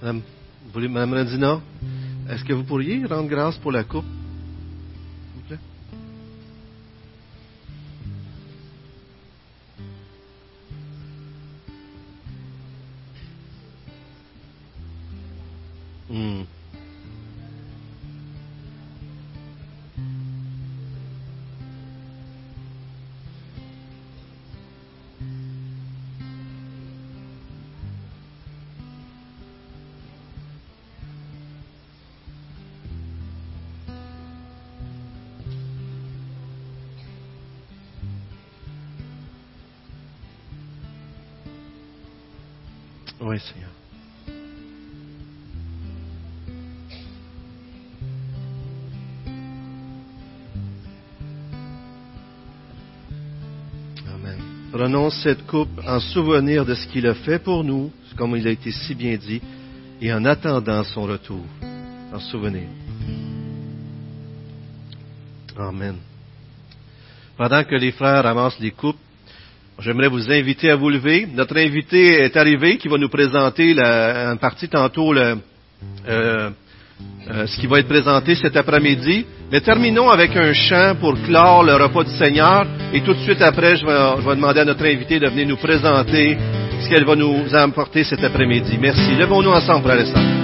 [0.07, 0.23] Madame,
[0.89, 1.61] Madame
[2.31, 4.06] est-ce que vous pourriez rendre grâce pour la coupe?
[43.21, 43.71] Oui, Seigneur.
[54.15, 54.39] Amen.
[54.71, 58.51] Prenons cette coupe en souvenir de ce qu'il a fait pour nous, comme il a
[58.51, 59.41] été si bien dit,
[60.01, 61.45] et en attendant son retour.
[62.13, 62.69] En souvenir.
[65.57, 65.97] Amen.
[67.39, 68.99] Pendant que les frères ramassent les coupes,
[69.79, 71.27] j'aimerais vous inviter à vous lever.
[71.35, 75.37] Notre invité est arrivé qui va nous présenter la, en partie tantôt le,
[76.09, 76.51] euh,
[77.29, 79.27] euh, ce qui va être présenté cet après-midi.
[79.51, 82.67] Mais terminons avec un chant pour clore le repas du Seigneur.
[82.93, 85.49] Et tout de suite après, je vais, je vais demander à notre invité de venir
[85.49, 86.37] nous présenter
[86.81, 88.79] ce qu'elle va nous apporter cet après-midi.
[88.81, 89.15] Merci.
[89.17, 90.36] Levons-nous ensemble, frères et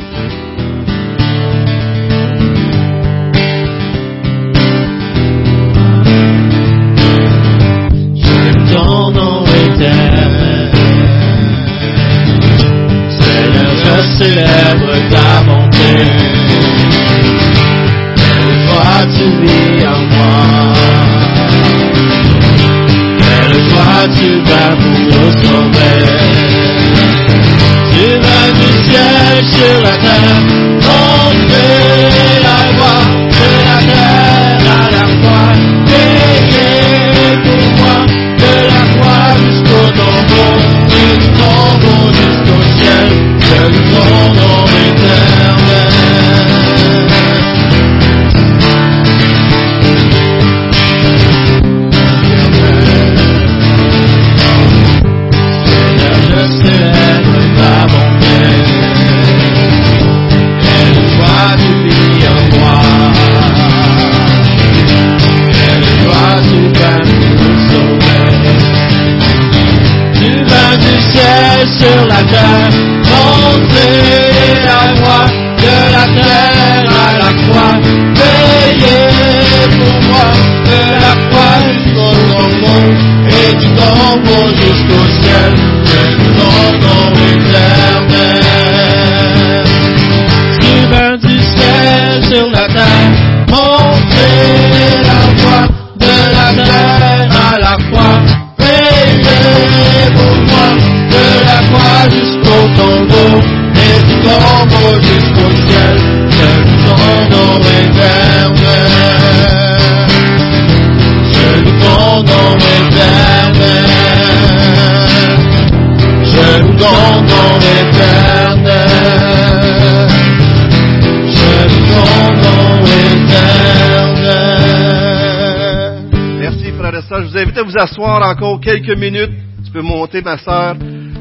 [14.23, 15.93] célèbre ta bonté.
[18.17, 20.39] Quelle joie tu vis en moi.
[23.19, 25.97] Quelle joie tu vas pour nous sauver.
[27.91, 30.41] Tu vas du ciel sur la terre,
[30.87, 31.75] montrer
[32.47, 33.05] la voix
[33.39, 35.53] de la terre à la croix.
[35.87, 37.99] Veillez pour moi
[38.39, 40.53] de la croix jusqu'au tombeau,
[40.89, 41.07] du
[41.39, 43.07] tombeau jusqu'au ciel,
[43.53, 45.91] de ton nom éternel.
[55.65, 58.39] Seigneur, je célèbre ta bonté.
[60.63, 62.79] Quelle joie tu vis en moi.
[65.53, 68.25] Quelle joie tu vas nous sauver.
[70.15, 72.71] Tu vas du ciel sur la terre,
[127.33, 129.33] vous invite à vous asseoir encore quelques minutes.
[129.65, 130.77] Tu peux monter, ma sœur.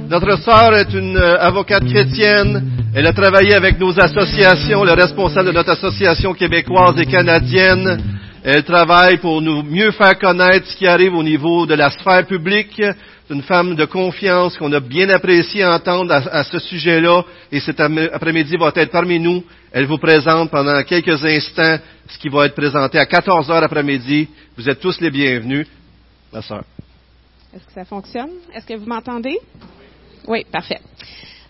[0.09, 2.69] Notre sœur est une euh, avocate chrétienne.
[2.93, 7.97] Elle a travaillé avec nos associations, le responsable de notre association québécoise et canadienne.
[8.43, 12.25] Elle travaille pour nous mieux faire connaître ce qui arrive au niveau de la sphère
[12.25, 12.75] publique.
[12.75, 17.23] C'est une femme de confiance qu'on a bien apprécié entendre à, à ce sujet-là.
[17.53, 19.41] Et cet après-midi va être parmi nous.
[19.71, 21.77] Elle vous présente pendant quelques instants
[22.09, 24.27] ce qui va être présenté à 14 heures après-midi.
[24.57, 25.67] Vous êtes tous les bienvenus.
[27.53, 28.31] Est-ce que ça fonctionne?
[28.53, 29.37] Est-ce que vous m'entendez?
[30.27, 30.79] Oui, parfait.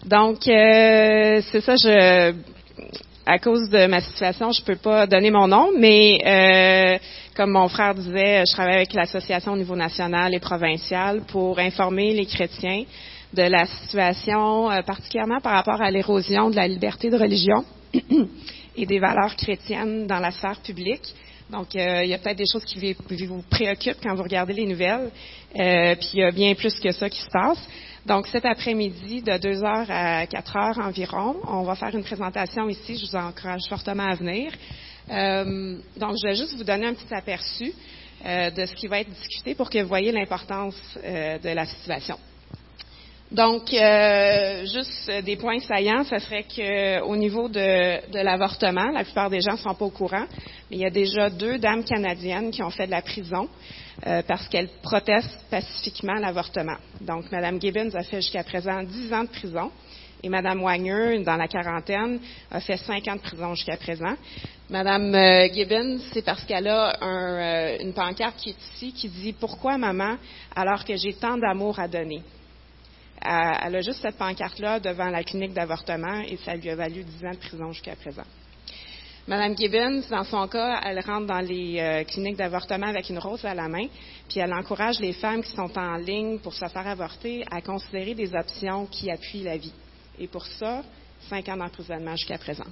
[0.06, 2.34] Donc, euh, c'est ça, je,
[3.26, 6.98] à cause de ma situation, je peux pas donner mon nom, mais euh,
[7.36, 12.14] comme mon frère disait, je travaille avec l'association au niveau national et provincial pour informer
[12.14, 12.84] les chrétiens
[13.34, 17.64] de la situation, euh, particulièrement par rapport à l'érosion de la liberté de religion
[18.76, 21.14] et des valeurs chrétiennes dans la sphère publique.
[21.52, 22.94] Donc, euh, il y a peut-être des choses qui
[23.26, 25.12] vous- préoccupent quand vous regardez les nouvelles,
[25.60, 27.60] euh, puis il y a bien plus que ça qui se passe.
[28.06, 32.70] Donc, cet après-midi, de 2 heures à 4 heures environ, on va faire une présentation
[32.70, 32.98] ici.
[32.98, 34.52] Je vous encourage fortement à venir.
[35.10, 37.74] Euh, donc, je vais juste vous donner un petit aperçu
[38.26, 41.66] euh, de ce qui va être discuté pour que vous voyez l'importance euh, de la
[41.66, 42.18] situation.
[43.32, 49.40] Donc, euh, juste des points saillants, ce serait qu'au niveau de, l'avortement, la plupart des
[49.40, 50.26] gens ne sont pas au courant,
[50.70, 53.48] mais il y a déjà deux dames canadiennes qui ont fait de la prison
[54.06, 56.76] euh, parce qu'elles protestent pacifiquement l'avortement.
[57.00, 59.72] Donc, Mme Gibbons a fait jusqu'à présent 10 ans de prison
[60.24, 62.20] et Mme Wagner, dans la quarantaine,
[62.52, 64.16] a fait 5 ans de prison jusqu'à présent.
[64.70, 69.08] Mme euh, Gibbons, c'est parce qu'elle a un, euh, une pancarte qui est ici qui
[69.08, 70.18] dit Pourquoi maman,
[70.54, 72.22] alors que j'ai tant d'amour à donner?
[73.22, 77.26] Elle a juste cette pancarte-là devant la clinique d'avortement et ça lui a valu 10
[77.26, 78.24] ans de prison jusqu'à présent.
[79.28, 83.46] Madame Gibbons, dans son cas, elle rentre dans les euh, cliniques d'avortement avec une rose
[83.46, 83.86] à la main,
[84.28, 88.16] puis elle encourage les femmes qui sont en ligne pour se faire avorter à considérer
[88.16, 89.74] des options qui appuient la vie.
[90.18, 90.84] Et pour ça,
[91.30, 92.66] cinq ans d'emprisonnement jusqu'à présent.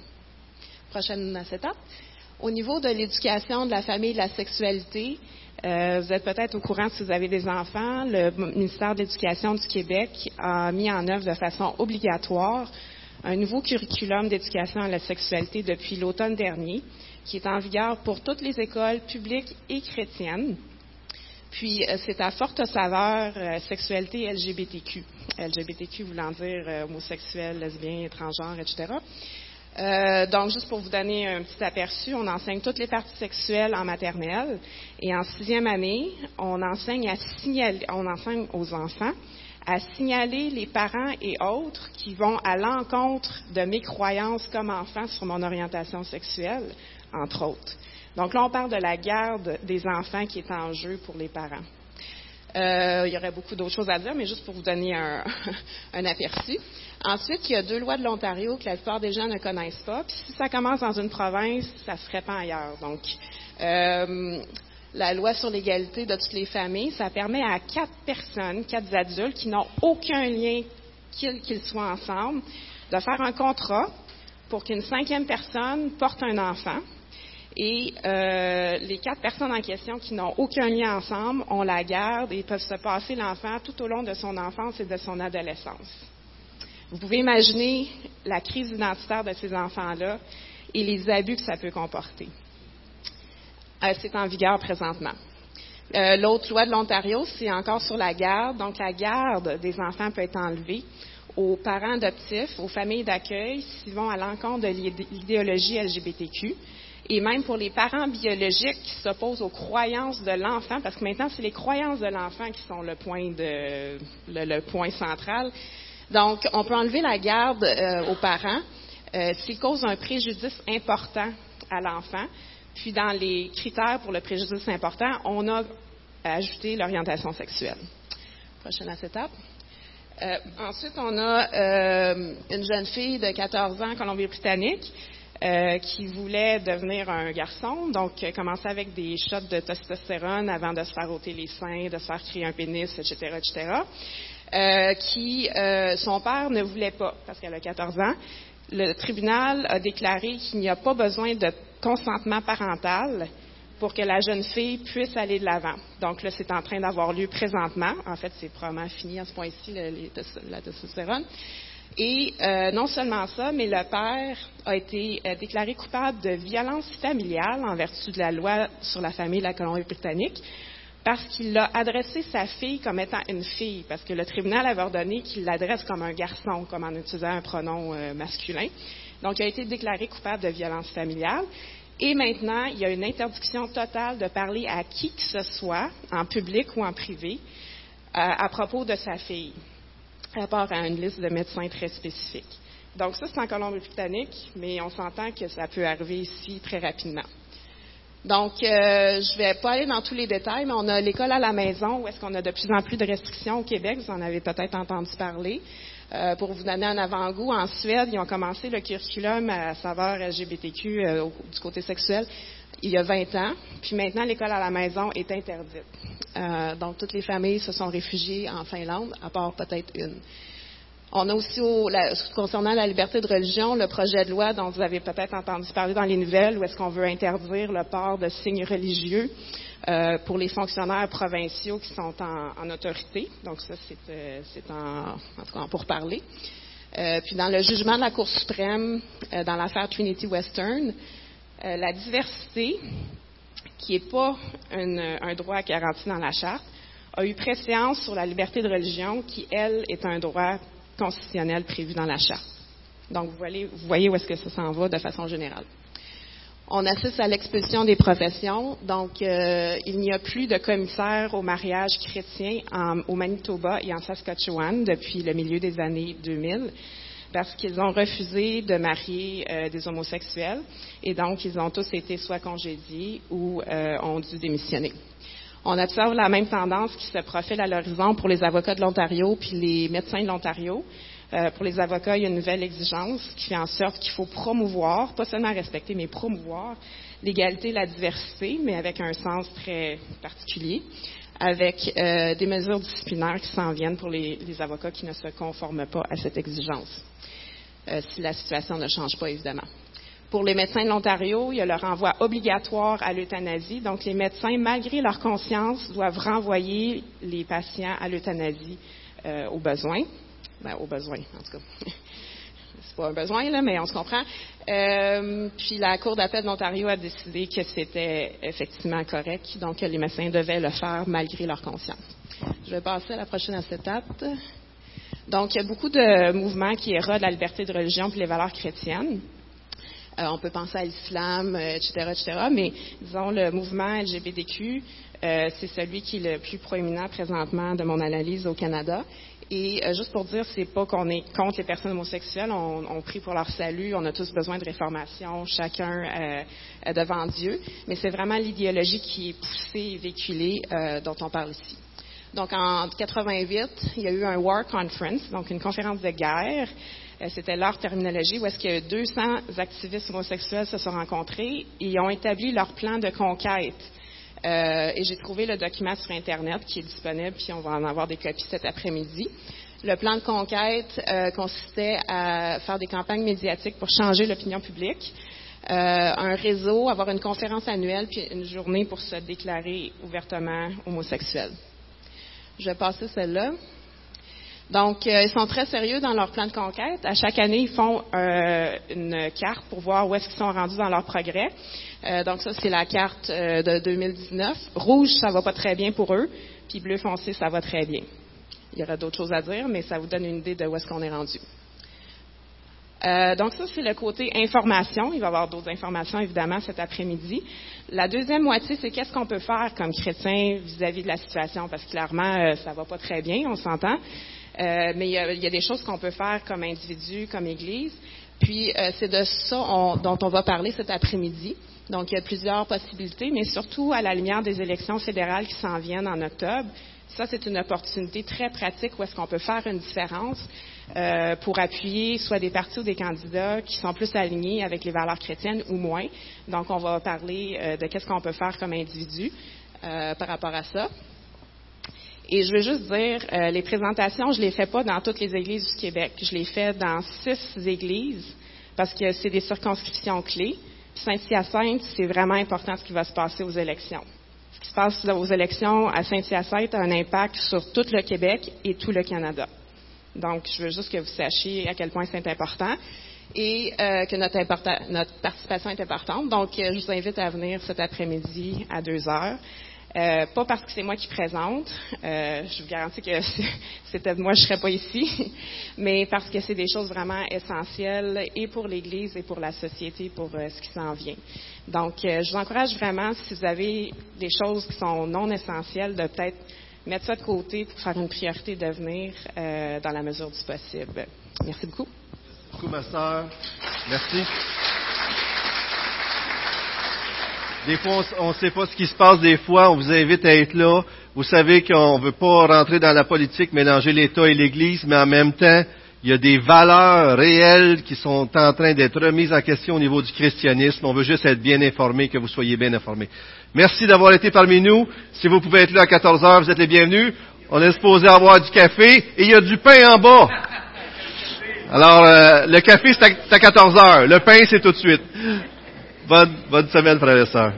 [0.90, 1.76] Prochaine étape.
[2.40, 5.18] Au niveau de l'éducation de la famille et de la sexualité,
[5.64, 9.54] euh, vous êtes peut-être au courant si vous avez des enfants, le ministère de l'Éducation
[9.54, 12.70] du Québec a mis en œuvre de façon obligatoire
[13.22, 16.82] un nouveau curriculum d'éducation à la sexualité depuis l'automne dernier,
[17.26, 20.56] qui est en vigueur pour toutes les écoles publiques et chrétiennes.
[21.50, 25.04] Puis, euh, c'est à forte saveur euh, sexualité LGBTQ.
[25.36, 28.94] LGBTQ voulant dire homosexuel, lesbien, étrangère, etc.
[29.78, 33.74] Euh, donc, juste pour vous donner un petit aperçu, on enseigne toutes les parties sexuelles
[33.74, 34.58] en maternelle.
[34.98, 39.12] Et en sixième année, on enseigne, à signaler, on enseigne aux enfants
[39.66, 45.06] à signaler les parents et autres qui vont à l'encontre de mes croyances comme enfant
[45.06, 46.74] sur mon orientation sexuelle,
[47.12, 47.76] entre autres.
[48.16, 51.28] Donc là, on parle de la garde des enfants qui est en jeu pour les
[51.28, 51.62] parents.
[52.56, 54.94] Euh, il y aurait beaucoup d'autres choses à dire, mais juste pour vous donner
[55.92, 56.58] un, aperçu.
[57.04, 59.82] Ensuite, il y a deux lois de l'Ontario que la plupart des gens ne connaissent
[59.86, 60.04] pas.
[60.04, 62.76] Puis si ça commence dans une province, ça se répand ailleurs.
[62.80, 63.00] Donc,
[63.60, 64.42] euh,
[64.94, 69.36] la loi sur l'égalité de toutes les familles, ça permet à quatre personnes, quatre adultes
[69.36, 70.62] qui n'ont aucun lien
[71.12, 72.42] qu'ils soient ensemble,
[72.90, 73.88] de faire un contrat
[74.48, 76.80] pour qu'une cinquième personne porte un enfant.
[77.56, 82.32] Et euh, les quatre personnes en question qui n'ont aucun lien ensemble, on la garde
[82.32, 86.06] et peuvent se passer l'enfant tout au long de son enfance et de son adolescence.
[86.90, 87.88] Vous pouvez imaginer
[88.24, 90.18] la crise identitaire de ces enfants-là
[90.72, 92.28] et les abus que ça peut comporter.
[93.82, 95.14] Euh, c'est en vigueur présentement.
[95.94, 98.58] Euh, L'autre loi de l'Ontario, c'est encore sur la garde.
[98.58, 100.84] Donc, la garde des enfants peut être enlevée
[101.36, 106.54] aux parents adoptifs, aux familles d'accueil, s'ils vont à l'encontre de l'idéologie LGBTQ,
[107.08, 111.28] et même pour les parents biologiques qui s'opposent aux croyances de l'enfant, parce que maintenant,
[111.28, 113.98] c'est les croyances de l'enfant qui sont le point, de,
[114.28, 115.50] le, point central.
[116.10, 118.60] Donc, on peut enlever la garde euh, aux parents
[119.14, 121.30] euh, s'ils causent un préjudice important
[121.70, 122.26] à l'enfant.
[122.74, 125.64] Puis, dans les critères pour le préjudice important, on a
[126.22, 127.78] ajouté l'orientation sexuelle.
[128.62, 129.30] Prochaine étape.
[130.22, 134.92] Euh, ensuite, on a euh, une jeune fille de 14 ans, Colombie-Britannique,
[135.42, 140.74] euh, qui voulait devenir un garçon, donc elle commençait avec des shots de testostérone avant
[140.74, 143.72] de se faire ôter les seins, de se faire créer un pénis, etc., etc.,
[144.52, 148.14] euh, qui, euh, son père ne voulait pas, parce qu'elle a 14 ans.
[148.70, 153.26] Le tribunal a déclaré qu'il n'y a pas besoin de consentement parental
[153.78, 155.76] pour que la jeune fille puisse aller de l'avant.
[156.02, 157.94] Donc là, c'est en train d'avoir lieu présentement.
[158.06, 159.74] En fait, c'est probablement fini à ce point-ci,
[160.50, 161.24] la testostérone.
[161.96, 166.88] Et euh, non seulement ça, mais le père a été euh, déclaré coupable de violence
[167.02, 170.40] familiale en vertu de la loi sur la famille de la Colombie-Britannique
[171.02, 174.82] parce qu'il a adressé sa fille comme étant une fille, parce que le tribunal avait
[174.82, 178.68] ordonné qu'il l'adresse comme un garçon, comme en utilisant un pronom euh, masculin.
[179.22, 181.44] Donc, il a été déclaré coupable de violence familiale.
[181.98, 185.90] Et maintenant, il y a une interdiction totale de parler à qui que ce soit,
[186.12, 187.38] en public ou en privé,
[188.14, 189.52] à propos de sa fille
[190.34, 192.58] rapport à une liste de médecins très spécifique.
[192.96, 197.24] Donc ça, c'est en Colombie-Britannique, mais on s'entend que ça peut arriver ici très rapidement.
[198.24, 201.32] Donc, euh, je ne vais pas aller dans tous les détails, mais on a l'école
[201.32, 203.98] à la maison où est-ce qu'on a de plus en plus de restrictions au Québec.
[203.98, 205.62] Vous en avez peut-être entendu parler.
[206.12, 210.18] Euh, pour vous donner un avant-goût, en Suède, ils ont commencé le curriculum à saveur
[210.18, 212.26] LGBTQ euh, du côté sexuel
[212.82, 213.52] il y a 20 ans.
[213.82, 215.84] Puis maintenant, l'école à la maison est interdite.
[216.36, 220.16] Euh, donc, toutes les familles se sont réfugiées en Finlande, à part peut-être une.
[221.12, 221.60] On a aussi,
[222.36, 225.92] concernant la liberté de religion, le projet de loi dont vous avez peut-être entendu parler
[225.92, 229.28] dans les nouvelles, où est-ce qu'on veut interdire le port de signes religieux
[229.88, 233.28] euh, pour les fonctionnaires provinciaux qui sont en, autorité.
[233.42, 236.22] Donc ça, c'est euh, en, en tout cas pour parler.
[236.98, 239.00] Euh, puis dans le jugement de la Cour suprême,
[239.32, 240.92] euh, dans l'affaire Trinity Western,
[241.64, 242.78] euh, la diversité,
[243.78, 244.36] qui n'est pas
[244.72, 246.64] un droit garanti dans la charte,
[247.14, 250.58] a eu préséance sur la liberté de religion, qui, elle, est un droit
[250.98, 252.46] constitutionnel prévu dans la charte.
[253.10, 255.64] Donc, vous voyez, où est-ce que ça s'en va de façon générale.
[256.68, 258.78] On assiste à l'expulsion des professions.
[258.82, 262.60] Donc, euh, il n'y a plus de commissaires au mariage chrétien
[263.08, 266.70] au Manitoba et en Saskatchewan depuis le milieu des années 2000
[267.32, 270.62] parce qu'ils ont refusé de marier euh, des homosexuels
[271.02, 274.92] et donc ils ont tous été soit congédiés ou euh, ont dû démissionner.
[275.64, 279.36] On observe la même tendance qui se profile à l'horizon pour les avocats de l'Ontario
[279.36, 280.84] puis les médecins de l'Ontario.
[281.32, 284.10] Euh, pour les avocats, il y a une nouvelle exigence qui fait en sorte qu'il
[284.12, 286.74] faut promouvoir, pas seulement respecter, mais promouvoir
[287.22, 290.82] l'égalité et la diversité, mais avec un sens très particulier,
[291.40, 295.86] avec euh, des mesures disciplinaires qui s'en viennent pour les, avocats qui ne se conforment
[295.86, 297.02] pas à cette exigence.
[297.88, 299.64] Euh, si la situation ne change pas, évidemment.
[300.30, 303.80] Pour les médecins de l'Ontario, il y a le renvoi obligatoire à l'euthanasie.
[303.80, 308.78] Donc, les médecins, malgré leur conscience, doivent renvoyer les patients à l'euthanasie
[309.24, 310.02] euh, au besoin.
[310.60, 311.90] Ben, au besoin, en tout cas.
[312.94, 314.22] pas un besoin, là, mais on se comprend.
[314.68, 319.98] Euh, puis la Cour d'appel de l'Ontario a décidé que c'était effectivement correct, donc les
[319.98, 321.98] médecins devaient le faire malgré leur conscience.
[322.66, 324.24] Je vais passer à la prochaine acétate.
[325.28, 328.26] Donc, il y a beaucoup de mouvements qui érodent la liberté de religion et les
[328.26, 329.20] valeurs chrétiennes.
[330.18, 334.82] Euh, on peut penser à l'islam, etc., euh, etc., mais disons, le mouvement LGBTQ,
[335.22, 339.04] c'est celui qui est le plus proéminent présentement de mon analyse au Canada.
[339.52, 343.02] Et euh, juste pour dire, c'est pas qu'on est contre les personnes homosexuelles, on, on,
[343.02, 346.04] prie pour leur salut, on a tous besoin de réformation, chacun
[346.86, 351.30] euh, devant Dieu, mais c'est vraiment l'idéologie qui est poussée et véhiculée euh, dont on
[351.30, 351.76] parle ici.
[352.32, 356.68] Donc en 88, il y a eu un War Conference, donc une conférence de guerre.
[357.34, 362.52] C'était leur terminologie, où est-ce que 200 activistes homosexuels se sont rencontrés et ont établi
[362.52, 363.74] leur plan de conquête
[364.44, 367.84] euh, et j'ai trouvé le document sur Internet qui est disponible, puis on va en
[367.84, 369.28] avoir des copies cet après-midi.
[369.82, 375.12] Le plan de conquête euh, consistait à faire des campagnes médiatiques pour changer l'opinion publique,
[375.70, 381.50] euh, un réseau, avoir une conférence annuelle, puis une journée pour se déclarer ouvertement homosexuel.
[382.58, 383.52] Je vais passer celle-là.
[384.70, 387.04] Donc, euh, ils sont très sérieux dans leur plan de conquête.
[387.04, 390.76] À chaque année, ils font euh, une carte pour voir où est-ce qu'ils sont rendus
[390.76, 391.48] dans leur progrès.
[392.04, 394.56] Euh, donc, ça, c'est la carte de 2019.
[394.74, 396.28] Rouge, ça va pas très bien pour eux.
[396.68, 398.02] Puis bleu foncé, ça va très bien.
[398.72, 400.76] Il y aura d'autres choses à dire, mais ça vous donne une idée de où
[400.76, 401.38] est-ce qu'on est rendu.
[403.36, 405.12] donc ça, c'est le côté information.
[405.12, 407.42] Il va y avoir d'autres informations, évidemment, cet après-midi.
[407.88, 411.84] La deuxième moitié, c'est qu'est-ce qu'on peut faire comme chrétien vis-à-vis de la situation, parce
[411.84, 413.98] que clairement, ça va pas très bien, on s'entend.
[414.60, 417.94] Euh, mais il y, a, des choses qu'on peut faire comme individu, comme Église.
[418.40, 421.56] Puis euh, c'est de ça dont on va parler cet après-midi.
[421.88, 425.54] Donc il y a plusieurs possibilités, mais surtout à la lumière des élections fédérales qui
[425.54, 426.68] s'en viennent en octobre.
[427.08, 430.38] Ça, c'est une opportunité très pratique où est-ce qu'on peut faire une différence
[430.96, 434.92] euh, pour appuyer soit des partis ou des candidats qui sont plus alignés avec les
[434.92, 436.06] valeurs chrétiennes ou moins.
[436.46, 439.32] Donc, on va parler de qu'est-ce qu'on peut faire comme individu
[439.82, 440.88] par rapport à ça.
[442.32, 445.34] Et je veux juste dire, euh, les présentations, je les fais pas dans toutes les
[445.34, 446.12] églises du Québec.
[446.22, 448.36] Je les fais dans six églises
[448.76, 450.56] parce que c'est des circonscriptions clés.
[450.94, 454.02] Saint-Hyacinthe, c'est vraiment important ce qui va se passer aux élections.
[454.52, 458.52] Ce qui se passe aux élections à Saint-Hyacinthe a un impact sur tout le Québec
[458.62, 459.48] et tout le Canada.
[460.14, 462.76] Donc, je veux juste que vous sachiez à quel point c'est important
[463.34, 464.38] et euh, que notre,
[464.90, 466.28] notre, participation est importante.
[466.28, 469.36] Donc, euh, je vous invite à venir cet après-midi à deux heures.
[469.96, 471.68] Euh, pas parce que c'est moi qui présente,
[472.04, 473.20] euh, je vous garantis que
[473.90, 475.32] c'était moi, je serais pas ici,
[475.78, 480.08] mais parce que c'est des choses vraiment essentielles et pour l'Église et pour la société,
[480.10, 481.16] pour euh, ce qui s'en vient.
[481.66, 486.06] Donc, je vous encourage vraiment, si vous avez des choses qui sont non essentielles, de
[486.06, 486.38] peut-être
[486.86, 491.06] mettre ça de côté pour faire une priorité de venir dans la mesure du possible.
[491.44, 491.86] Merci beaucoup.
[492.12, 493.26] Merci beaucoup, ma soeur.
[493.88, 494.24] Merci.
[497.66, 499.70] Des fois, on ne sait pas ce qui se passe des fois.
[499.70, 500.82] On vous invite à être là.
[501.14, 504.96] Vous savez qu'on ne veut pas rentrer dans la politique, mélanger l'État et l'Église, mais
[504.96, 505.62] en même temps,
[506.02, 509.78] il y a des valeurs réelles qui sont en train d'être remises en question au
[509.78, 510.86] niveau du christianisme.
[510.86, 513.08] On veut juste être bien informé, que vous soyez bien informés.
[513.52, 514.88] Merci d'avoir été parmi nous.
[515.12, 517.12] Si vous pouvez être là à 14 heures, vous êtes les bienvenus.
[517.50, 520.28] On est supposé avoir du café et il y a du pain en bas.
[521.70, 524.06] Alors, euh, le café, c'est à 14 heures.
[524.06, 525.02] Le pain, c'est tout de suite.
[526.10, 527.52] Bonne, bonne semaine, frères et sœurs.